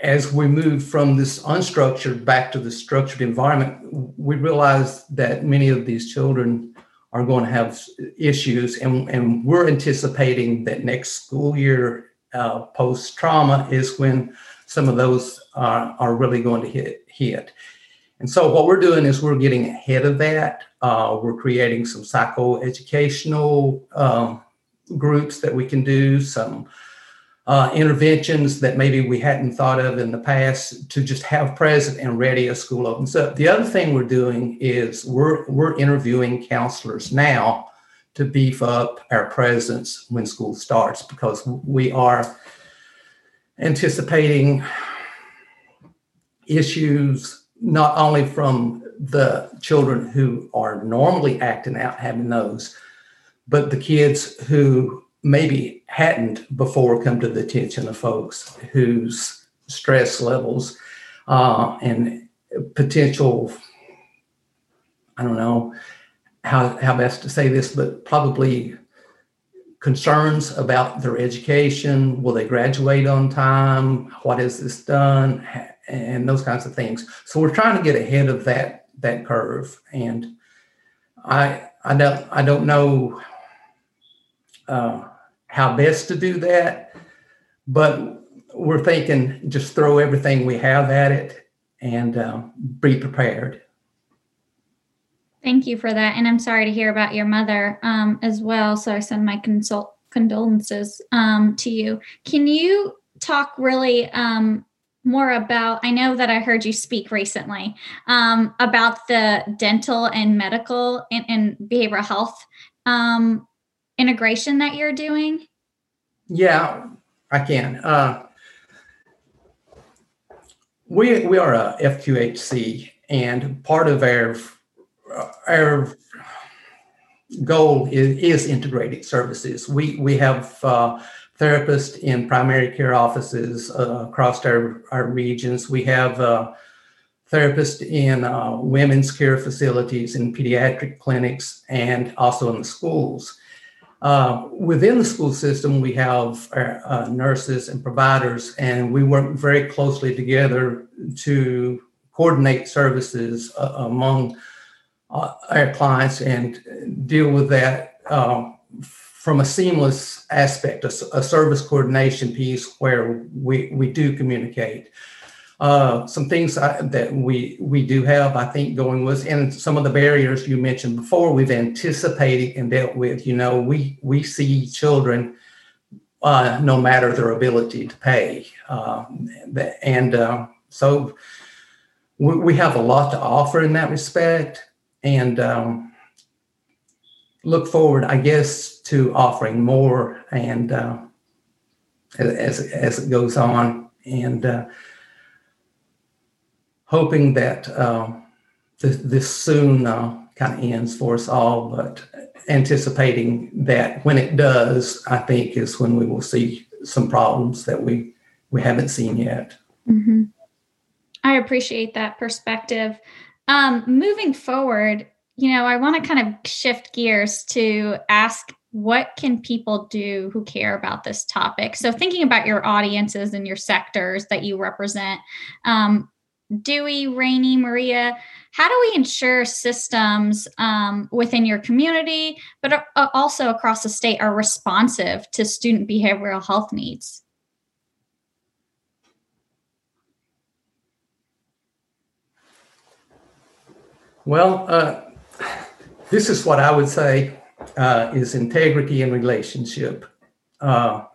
[0.03, 3.79] as we move from this unstructured back to the structured environment,
[4.17, 6.75] we realize that many of these children
[7.13, 7.79] are going to have
[8.17, 14.35] issues, and, and we're anticipating that next school year, uh, post trauma, is when
[14.65, 17.53] some of those are, are really going to hit hit.
[18.19, 20.63] And so what we're doing is we're getting ahead of that.
[20.81, 24.41] Uh, we're creating some psychoeducational um,
[24.97, 26.67] groups that we can do, some
[27.45, 31.99] uh, interventions that maybe we hadn't thought of in the past to just have present
[31.99, 33.35] and ready as school opens up.
[33.35, 37.69] The other thing we're doing is we're we're interviewing counselors now
[38.13, 42.37] to beef up our presence when school starts because we are
[43.59, 44.63] anticipating
[46.47, 52.75] issues not only from the children who are normally acting out having those
[53.47, 60.21] but the kids who maybe hadn't before come to the attention of folks whose stress
[60.21, 60.77] levels
[61.27, 62.27] uh, and
[62.75, 63.51] potential
[65.17, 65.73] i don't know
[66.43, 68.77] how, how best to say this but probably
[69.83, 72.23] concerns about their education.
[72.23, 74.05] Will they graduate on time?
[74.23, 75.45] What is this done?
[75.89, 77.05] And those kinds of things.
[77.25, 79.79] So we're trying to get ahead of that that curve.
[79.91, 80.37] And
[81.25, 83.21] i i don't i don't know
[84.67, 85.03] uh,
[85.53, 86.95] how best to do that.
[87.67, 88.23] But
[88.55, 91.47] we're thinking just throw everything we have at it
[91.79, 93.61] and um, be prepared.
[95.43, 96.17] Thank you for that.
[96.17, 98.75] And I'm sorry to hear about your mother um, as well.
[98.75, 102.01] So I send my consult- condolences um, to you.
[102.25, 104.65] Can you talk really um,
[105.03, 105.81] more about?
[105.83, 107.75] I know that I heard you speak recently
[108.07, 112.43] um, about the dental and medical and, and behavioral health
[112.87, 113.47] um,
[114.03, 115.47] integration that you're doing?
[116.27, 116.87] Yeah,
[117.31, 117.77] I can.
[117.77, 118.27] Uh,
[120.89, 124.35] we we are a FQHC, and part of our
[125.47, 125.95] our
[127.45, 129.69] goal is, is integrated services.
[129.69, 130.99] We we have uh,
[131.39, 135.69] therapists in primary care offices uh, across our, our regions.
[135.69, 136.51] We have uh,
[137.31, 138.17] therapists in
[138.69, 143.39] women's care facilities, in pediatric clinics, and also in the schools.
[144.03, 149.33] Uh, within the school system, we have our, uh, nurses and providers, and we work
[149.33, 151.81] very closely together to
[152.11, 154.37] coordinate services uh, among
[155.09, 161.65] uh, our clients and deal with that um, from a seamless aspect, a, a, service
[161.65, 164.89] coordination piece where we, we do communicate.
[165.59, 169.77] Uh, some things I, that we we do have, I think, going with, and some
[169.77, 173.27] of the barriers you mentioned before, we've anticipated and dealt with.
[173.27, 175.35] You know, we we see children,
[176.21, 179.05] uh, no matter their ability to pay, uh,
[179.83, 181.15] and uh, so
[182.17, 184.63] we, we, have a lot to offer in that respect,
[185.03, 185.93] and um,
[187.43, 190.97] look forward, I guess, to offering more and uh,
[192.17, 194.65] as as it goes on, and uh,
[196.93, 197.63] hoping that
[198.79, 202.03] this, this, soon uh, kind of ends for us all, but
[202.49, 207.81] anticipating that when it does, I think is when we will see some problems that
[207.81, 208.13] we
[208.51, 209.57] we haven't seen yet.
[209.89, 210.25] Mm-hmm.
[211.23, 212.99] I appreciate that perspective.
[213.47, 219.11] Um, moving forward, you know, I want to kind of shift gears to ask what
[219.17, 223.55] can people do who care about this topic so thinking about your audiences and your
[223.55, 225.21] sectors that you represent
[225.63, 226.09] um,
[226.61, 228.17] Dewey, Rainey, Maria,
[228.51, 234.21] how do we ensure systems um, within your community, but uh, also across the state,
[234.21, 237.23] are responsive to student behavioral health needs?
[244.25, 245.01] Well, uh,
[246.09, 247.35] this is what I would say
[247.75, 250.05] uh, is integrity and relationship.
[250.61, 251.05] Uh,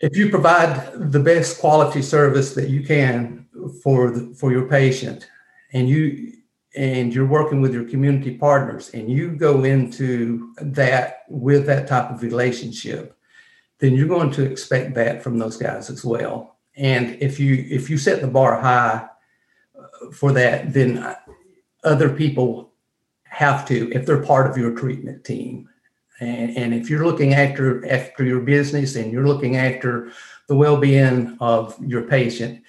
[0.00, 3.41] if you provide the best quality service that you can
[3.82, 5.28] for the, for your patient.
[5.72, 6.32] And you
[6.74, 12.10] and you're working with your community partners and you go into that with that type
[12.10, 13.14] of relationship
[13.78, 16.56] then you're going to expect that from those guys as well.
[16.76, 19.08] And if you if you set the bar high
[19.76, 21.16] uh, for that then
[21.82, 22.72] other people
[23.24, 25.68] have to if they're part of your treatment team.
[26.20, 30.12] And, and if you're looking after after your business and you're looking after
[30.46, 32.62] the well-being of your patient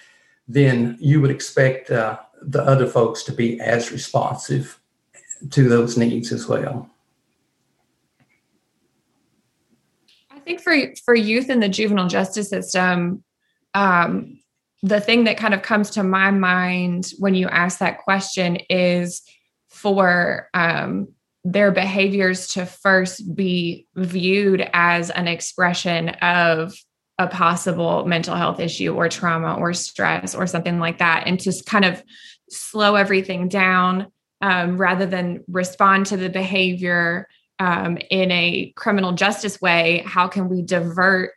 [0.46, 4.80] then you would expect uh, the other folks to be as responsive
[5.50, 6.90] to those needs as well.
[10.30, 13.24] I think for for youth in the juvenile justice system,
[13.72, 14.38] um,
[14.82, 19.22] the thing that kind of comes to my mind when you ask that question is
[19.70, 21.08] for um,
[21.44, 26.74] their behaviors to first be viewed as an expression of
[27.18, 31.66] a possible mental health issue or trauma or stress or something like that, and just
[31.66, 32.02] kind of
[32.50, 34.06] slow everything down
[34.40, 40.02] um, rather than respond to the behavior um, in a criminal justice way.
[40.06, 41.32] How can we divert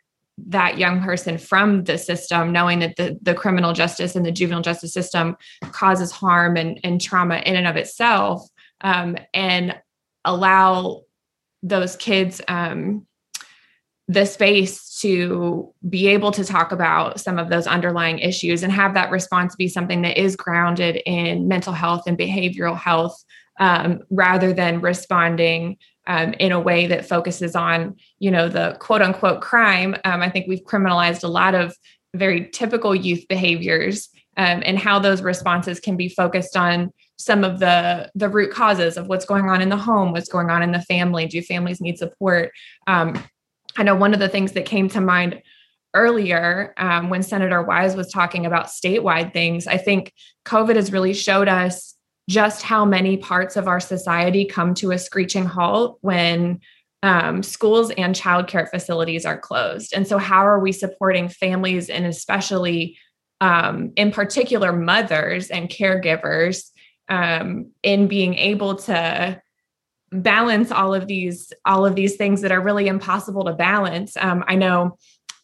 [0.46, 4.62] that young person from the system, knowing that the, the criminal justice and the juvenile
[4.62, 5.36] justice system
[5.72, 8.42] causes harm and, and trauma in and of itself,
[8.82, 9.74] um, and
[10.24, 11.02] allow
[11.64, 13.04] those kids um,
[14.08, 18.94] the space to be able to talk about some of those underlying issues and have
[18.94, 23.22] that response be something that is grounded in mental health and behavioral health
[23.60, 29.02] um, rather than responding um, in a way that focuses on, you know, the quote
[29.02, 29.94] unquote crime.
[30.04, 31.76] Um, I think we've criminalized a lot of
[32.14, 37.58] very typical youth behaviors um, and how those responses can be focused on some of
[37.58, 40.72] the the root causes of what's going on in the home, what's going on in
[40.72, 41.26] the family.
[41.26, 42.52] Do families need support?
[42.86, 43.22] Um,
[43.78, 45.40] I know one of the things that came to mind
[45.94, 49.66] earlier um, when Senator Wise was talking about statewide things.
[49.66, 50.12] I think
[50.44, 51.94] COVID has really showed us
[52.28, 56.60] just how many parts of our society come to a screeching halt when
[57.04, 59.94] um, schools and childcare facilities are closed.
[59.94, 62.98] And so, how are we supporting families and especially,
[63.40, 66.70] um, in particular, mothers and caregivers
[67.08, 69.40] um, in being able to
[70.10, 74.16] balance all of these all of these things that are really impossible to balance?
[74.16, 74.96] Um, I know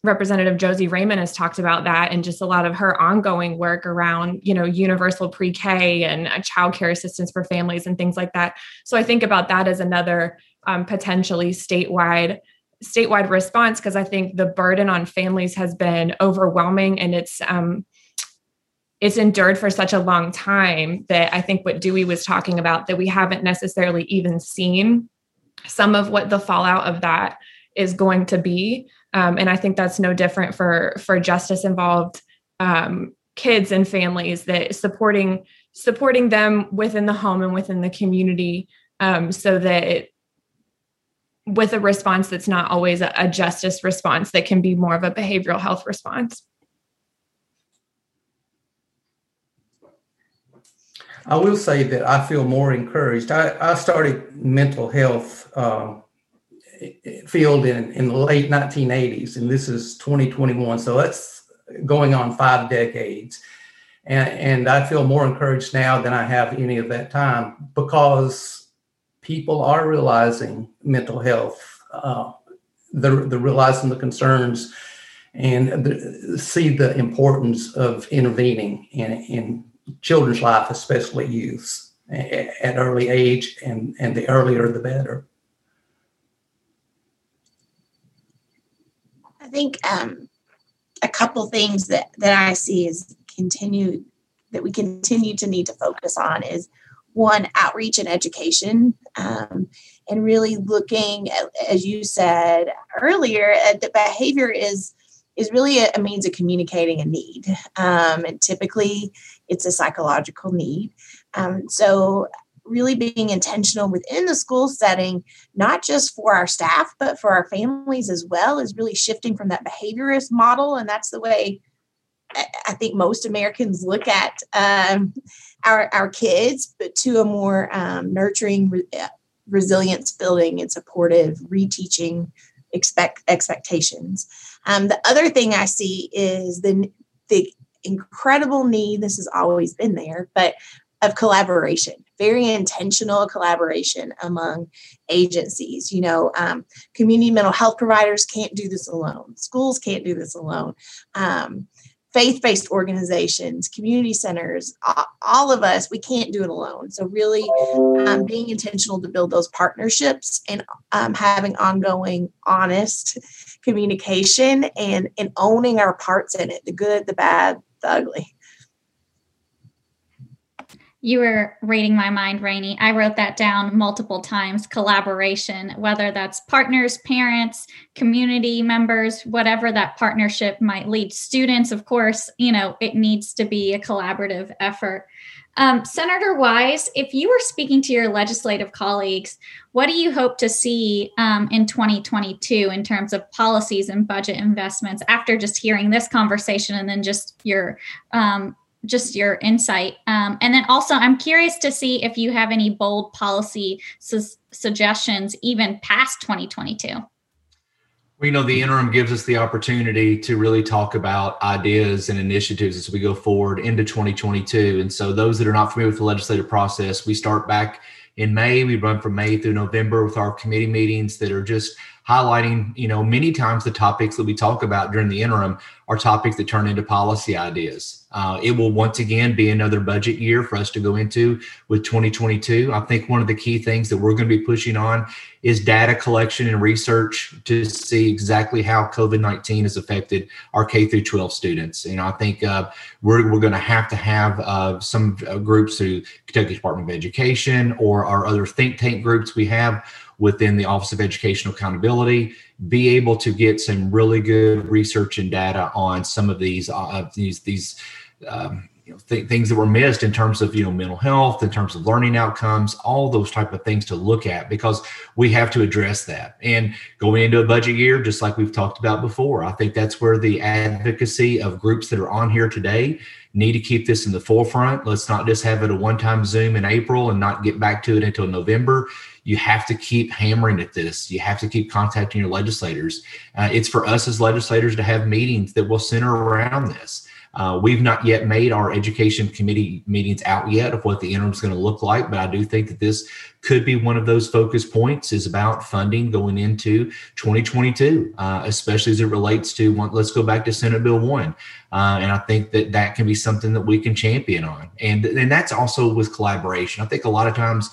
[0.04, 3.86] Representative Josie Raymond has talked about that and just a lot of her ongoing work
[3.86, 8.56] around, you know, universal pre-K and child care assistance for families and things like that.
[8.84, 12.38] So I think about that as another um, potentially statewide
[12.84, 17.86] statewide response because I think the burden on families has been overwhelming and it's um,
[19.00, 22.86] it's endured for such a long time that I think what Dewey was talking about
[22.86, 25.08] that we haven't necessarily even seen
[25.66, 27.38] some of what the fallout of that
[27.76, 32.22] is going to be um, and I think that's no different for for justice involved
[32.60, 38.68] um, kids and families that supporting supporting them within the home and within the community
[39.00, 40.08] um, so that
[41.46, 45.04] with a response that's not always a, a justice response that can be more of
[45.04, 46.42] a behavioral health response.
[51.26, 53.30] I will say that I feel more encouraged.
[53.30, 56.02] I, I started mental health um,
[57.26, 60.78] field in, in the late 1980s, and this is 2021.
[60.78, 61.50] So that's
[61.86, 63.40] going on five decades.
[64.06, 68.68] And, and I feel more encouraged now than I have any of that time because
[69.22, 72.32] people are realizing mental health, uh,
[72.92, 74.74] they're, they're realizing the concerns
[75.32, 79.64] and the, see the importance of intervening in, in
[80.00, 85.26] children's life, especially youths at early age, and, and the earlier the better.
[89.40, 90.28] I think um,
[91.02, 94.04] a couple things that that I see is continue
[94.52, 96.68] that we continue to need to focus on is
[97.12, 99.68] one outreach and education um,
[100.08, 104.94] and really looking at, as you said earlier at the behavior is
[105.36, 109.12] is really a, a means of communicating a need um, and typically
[109.48, 110.92] it's a psychological need
[111.34, 112.28] um, so
[112.64, 115.22] really being intentional within the school setting,
[115.54, 119.48] not just for our staff, but for our families as well, is really shifting from
[119.48, 120.76] that behaviorist model.
[120.76, 121.60] And that's the way
[122.66, 125.14] I think most Americans look at um,
[125.64, 129.08] our, our kids, but to a more um, nurturing, re- uh,
[129.48, 132.32] resilience building, and supportive reteaching
[132.72, 134.26] expect expectations.
[134.66, 136.90] Um, the other thing I see is the
[137.28, 137.52] the
[137.84, 139.00] incredible need.
[139.00, 140.54] This has always been there, but
[141.02, 144.68] of collaboration very intentional collaboration among
[145.08, 145.92] agencies.
[145.92, 146.64] You know, um,
[146.94, 150.74] community mental health providers can't do this alone, schools can't do this alone.
[151.14, 151.66] Um,
[152.12, 154.72] faith based organizations, community centers,
[155.22, 156.88] all of us, we can't do it alone.
[156.92, 157.42] So, really
[158.06, 163.18] um, being intentional to build those partnerships and um, having ongoing, honest
[163.62, 168.34] communication and, and owning our parts in it the good, the bad, ugly
[171.04, 172.78] you were reading my mind, Rainey.
[172.80, 179.98] I wrote that down multiple times collaboration, whether that's partners, parents, community members, whatever that
[179.98, 181.12] partnership might lead.
[181.12, 185.04] Students, of course, you know, it needs to be a collaborative effort.
[185.56, 189.38] Um, Senator Wise, if you were speaking to your legislative colleagues,
[189.72, 194.36] what do you hope to see um, in 2022 in terms of policies and budget
[194.36, 197.78] investments after just hearing this conversation and then just your
[198.12, 199.96] um, just your insight?
[200.06, 204.36] Um, and then also, I'm curious to see if you have any bold policy su-
[204.50, 206.88] suggestions even past 2022.
[208.24, 212.74] You know, the interim gives us the opportunity to really talk about ideas and initiatives
[212.74, 214.80] as we go forward into 2022.
[214.80, 217.82] And so, those that are not familiar with the legislative process, we start back
[218.16, 218.64] in May.
[218.64, 221.76] We run from May through November with our committee meetings that are just
[222.08, 225.58] highlighting, you know, many times the topics that we talk about during the interim
[225.88, 228.03] are topics that turn into policy ideas.
[228.14, 231.82] Uh, it will once again be another budget year for us to go into with
[231.84, 232.72] 2022.
[232.72, 235.04] I think one of the key things that we're going to be pushing on
[235.42, 240.86] is data collection and research to see exactly how COVID 19 has affected our K
[240.86, 241.86] through 12 students.
[241.86, 242.70] And I think uh,
[243.02, 246.96] we're, we're going to have to have uh, some uh, groups through Kentucky Department of
[246.96, 249.84] Education or our other think tank groups we have
[250.18, 252.34] within the Office of Educational Accountability,
[252.68, 257.10] be able to get some really good research and data on some of these uh,
[257.14, 257.80] these these
[258.28, 261.42] um, you know, th- things that were missed in terms of you know mental health,
[261.42, 264.82] in terms of learning outcomes, all those type of things to look at because
[265.16, 266.36] we have to address that.
[266.42, 270.00] And going into a budget year, just like we've talked about before, I think that's
[270.00, 273.00] where the advocacy of groups that are on here today
[273.32, 274.86] need to keep this in the forefront.
[274.86, 277.96] Let's not just have it a one-time Zoom in April and not get back to
[277.96, 278.88] it until November
[279.24, 281.10] you have to keep hammering at this.
[281.10, 283.02] You have to keep contacting your legislators.
[283.34, 287.03] Uh, it's for us as legislators to have meetings that will center around this.
[287.36, 291.32] Uh, we've not yet made our education committee meetings out yet of what the interim
[291.32, 293.08] is going to look like, but I do think that this
[293.40, 298.92] could be one of those focus points is about funding going into 2022, uh, especially
[298.92, 301.34] as it relates to one, let's go back to Senate Bill 1.
[301.72, 304.70] Uh, and I think that that can be something that we can champion on.
[304.80, 306.82] And, and that's also with collaboration.
[306.82, 307.70] I think a lot of times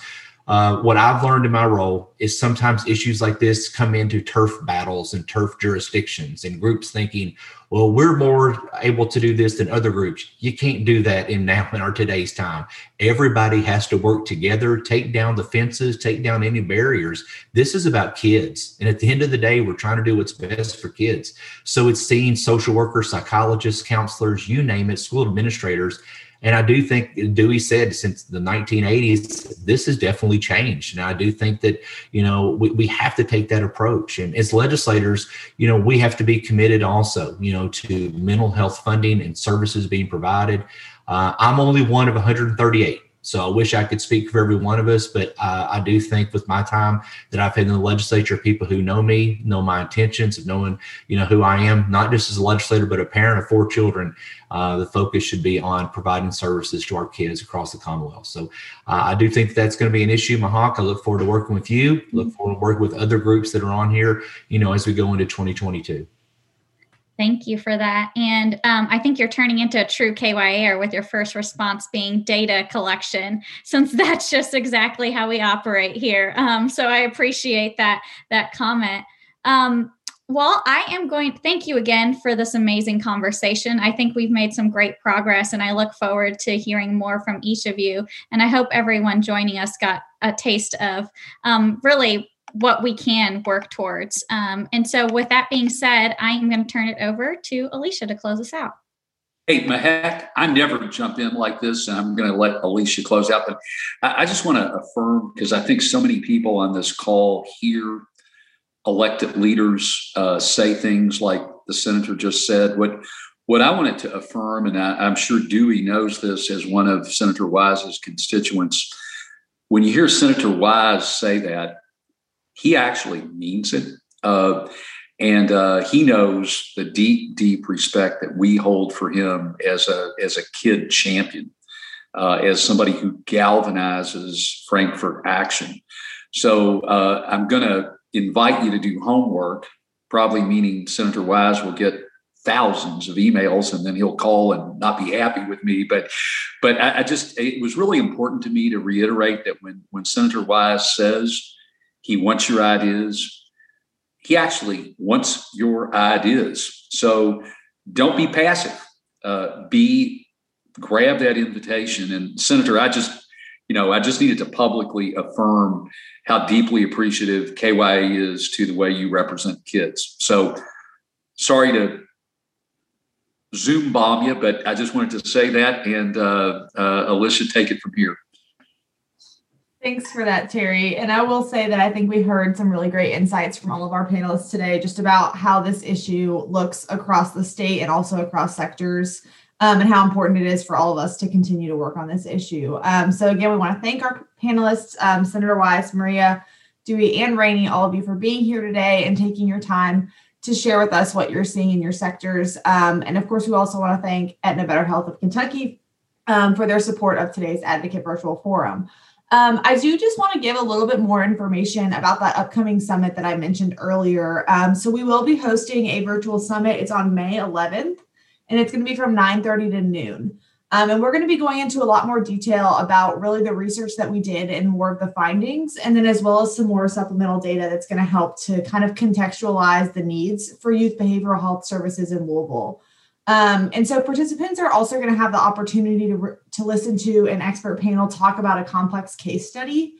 [0.48, 4.50] uh, what I've learned in my role is sometimes issues like this come into turf
[4.62, 7.36] battles and turf jurisdictions and groups thinking,
[7.70, 10.26] well, we're more able to do this than other groups.
[10.40, 12.66] You can't do that in now in our today's time.
[13.00, 17.24] Everybody has to work together, take down the fences, take down any barriers.
[17.54, 18.76] This is about kids.
[18.80, 21.34] And at the end of the day, we're trying to do what's best for kids.
[21.64, 26.00] So it's seeing social workers, psychologists, counselors, you name it, school administrators
[26.42, 30.96] and I do think Dewey said since the 1980s, this has definitely changed.
[30.96, 31.80] And I do think that,
[32.10, 34.18] you know, we, we have to take that approach.
[34.18, 38.50] And as legislators, you know, we have to be committed also, you know, to mental
[38.50, 40.64] health funding and services being provided.
[41.06, 44.80] Uh, I'm only one of 138 so I wish I could speak for every one
[44.80, 47.00] of us, but uh, I do think with my time
[47.30, 50.76] that I've had in the legislature, people who know me, know my intentions of knowing,
[51.06, 53.68] you know, who I am, not just as a legislator, but a parent of four
[53.68, 54.14] children.
[54.50, 58.26] Uh, the focus should be on providing services to our kids across the Commonwealth.
[58.26, 58.50] So
[58.88, 60.78] uh, I do think that's going to be an issue, Mahak.
[60.78, 62.02] I look forward to working with you.
[62.12, 64.94] Look forward to working with other groups that are on here, you know, as we
[64.94, 66.06] go into 2022.
[67.22, 68.10] Thank you for that.
[68.16, 72.24] And um, I think you're turning into a true KYA with your first response being
[72.24, 76.34] data collection, since that's just exactly how we operate here.
[76.36, 79.04] Um, so I appreciate that that comment.
[79.44, 79.92] Um,
[80.26, 81.38] well, I am going.
[81.44, 83.78] Thank you again for this amazing conversation.
[83.78, 87.38] I think we've made some great progress, and I look forward to hearing more from
[87.44, 88.04] each of you.
[88.32, 91.08] And I hope everyone joining us got a taste of
[91.44, 94.24] um, really what we can work towards.
[94.30, 97.68] Um, and so, with that being said, I am going to turn it over to
[97.72, 98.72] Alicia to close us out.
[99.46, 103.30] Hey, Mahak, I never jump in like this, and I'm going to let Alicia close
[103.30, 103.42] out.
[103.46, 103.58] But
[104.02, 107.46] I, I just want to affirm because I think so many people on this call
[107.58, 108.02] hear
[108.86, 112.78] elected leaders uh, say things like the senator just said.
[112.78, 113.00] What
[113.46, 117.12] what I wanted to affirm, and I, I'm sure Dewey knows this as one of
[117.12, 118.90] Senator Wise's constituents.
[119.68, 121.81] When you hear Senator Wise say that,
[122.54, 123.88] he actually means it.
[124.22, 124.68] Uh,
[125.18, 130.10] and uh, he knows the deep, deep respect that we hold for him as a
[130.22, 131.50] as a kid champion,
[132.14, 135.80] uh, as somebody who galvanizes Frankfort action.
[136.32, 139.66] So uh, I'm going to invite you to do homework.
[140.10, 141.94] Probably meaning Senator Wise will get
[142.44, 145.84] thousands of emails and then he'll call and not be happy with me.
[145.84, 146.10] But
[146.60, 150.04] but I, I just it was really important to me to reiterate that when when
[150.04, 151.54] Senator Wise says
[152.02, 153.50] he wants your ideas.
[154.18, 156.86] He actually wants your ideas.
[156.90, 157.42] So
[157.92, 158.78] don't be passive.
[159.24, 160.26] Uh, be
[160.78, 162.12] grab that invitation.
[162.12, 163.26] And Senator, I just,
[163.68, 165.88] you know, I just needed to publicly affirm
[166.24, 170.16] how deeply appreciative KYA is to the way you represent kids.
[170.20, 170.56] So
[171.36, 172.00] sorry to
[173.54, 175.86] Zoom bomb you, but I just wanted to say that.
[175.86, 178.16] And uh, uh, Alicia, take it from here.
[179.82, 180.96] Thanks for that, Terry.
[180.96, 183.84] And I will say that I think we heard some really great insights from all
[183.84, 188.24] of our panelists today just about how this issue looks across the state and also
[188.24, 189.26] across sectors.
[189.58, 192.08] Um, and how important it is for all of us to continue to work on
[192.08, 192.80] this issue.
[192.82, 196.44] Um, so, again, we want to thank our panelists, um, Senator Wise, Maria,
[196.84, 200.10] Dewey, and Rainey, all of you for being here today and taking your time
[200.40, 202.58] to share with us what you're seeing in your sectors.
[202.64, 205.80] Um, and of course, we also want to thank Aetna Better Health of Kentucky
[206.26, 208.88] um, for their support of today's Advocate Virtual Forum.
[209.32, 212.78] Um, I do just want to give a little bit more information about that upcoming
[212.78, 214.44] summit that I mentioned earlier.
[214.46, 216.78] Um, so we will be hosting a virtual summit.
[216.78, 217.96] It's on May 11th,
[218.50, 220.38] and it's going to be from 9:30 to noon.
[220.70, 223.54] Um, and we're going to be going into a lot more detail about really the
[223.54, 226.66] research that we did and more of the findings, and then as well as some
[226.66, 230.98] more supplemental data that's going to help to kind of contextualize the needs for youth
[230.98, 232.82] behavioral health services in Louisville.
[233.26, 237.28] Um, and so participants are also going to have the opportunity to, to listen to
[237.28, 239.94] an expert panel talk about a complex case study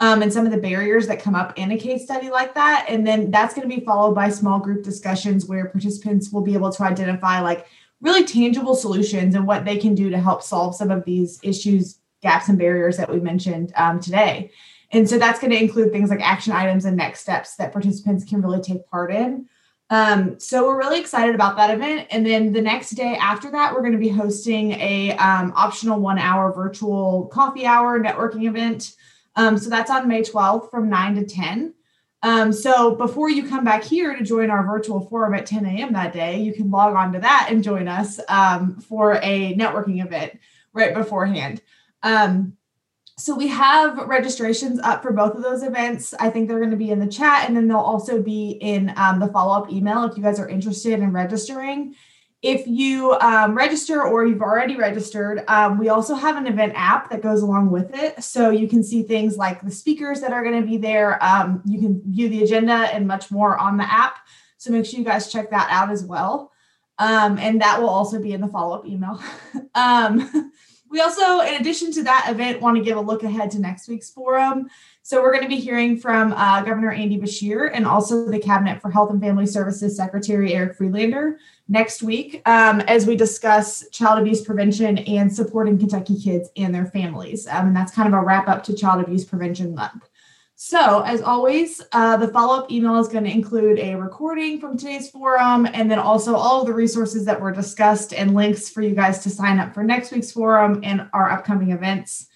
[0.00, 2.86] um, and some of the barriers that come up in a case study like that.
[2.88, 6.54] And then that's going to be followed by small group discussions where participants will be
[6.54, 7.66] able to identify like
[8.00, 11.98] really tangible solutions and what they can do to help solve some of these issues,
[12.22, 14.52] gaps, and barriers that we mentioned um, today.
[14.92, 18.24] And so that's going to include things like action items and next steps that participants
[18.24, 19.48] can really take part in.
[19.90, 22.08] Um, so we're really excited about that event.
[22.10, 25.98] And then the next day after that, we're going to be hosting a um, optional
[25.98, 28.94] one hour virtual coffee hour networking event.
[29.36, 31.74] Um, so that's on May 12th from 9 to 10.
[32.22, 35.92] Um, so before you come back here to join our virtual forum at 10 a.m.
[35.92, 40.04] that day, you can log on to that and join us um, for a networking
[40.04, 40.38] event
[40.72, 41.62] right beforehand.
[42.02, 42.57] Um,
[43.18, 46.14] so we have registrations up for both of those events.
[46.18, 48.92] I think they're going to be in the chat and then they'll also be in
[48.96, 51.94] um, the follow up email if you guys are interested in registering
[52.42, 57.10] if you um, register or you've already registered, um, we also have an event app
[57.10, 58.22] that goes along with it.
[58.22, 61.22] So you can see things like the speakers that are going to be there.
[61.22, 64.18] Um, you can view the agenda and much more on the app.
[64.56, 66.52] So make sure you guys check that out as well.
[66.98, 69.20] Um, and that will also be in the follow up email.
[70.90, 73.88] We also, in addition to that event, want to give a look ahead to next
[73.88, 74.70] week's forum.
[75.02, 78.80] So we're going to be hearing from uh, Governor Andy Beshear and also the Cabinet
[78.80, 84.18] for Health and Family Services Secretary Eric Friedlander next week um, as we discuss child
[84.18, 87.46] abuse prevention and supporting Kentucky kids and their families.
[87.46, 90.07] Um, and that's kind of a wrap up to Child Abuse Prevention Month.
[90.60, 94.76] So, as always, uh, the follow up email is going to include a recording from
[94.76, 98.82] today's forum and then also all of the resources that were discussed and links for
[98.82, 102.26] you guys to sign up for next week's forum and our upcoming events.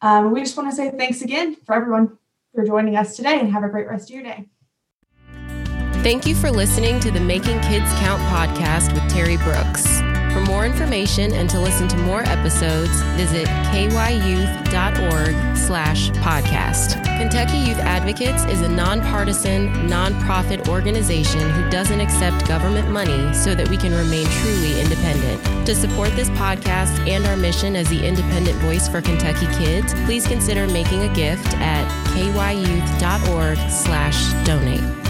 [0.00, 2.18] Um, we just want to say thanks again for everyone
[2.52, 4.48] for joining us today and have a great rest of your day.
[6.02, 10.01] Thank you for listening to the Making Kids Count podcast with Terry Brooks.
[10.32, 17.04] For more information and to listen to more episodes, visit kyyouth.org slash podcast.
[17.18, 23.68] Kentucky Youth Advocates is a nonpartisan, nonprofit organization who doesn't accept government money so that
[23.68, 25.66] we can remain truly independent.
[25.66, 30.26] To support this podcast and our mission as the independent voice for Kentucky kids, please
[30.26, 35.01] consider making a gift at kyyouth.org slash donate.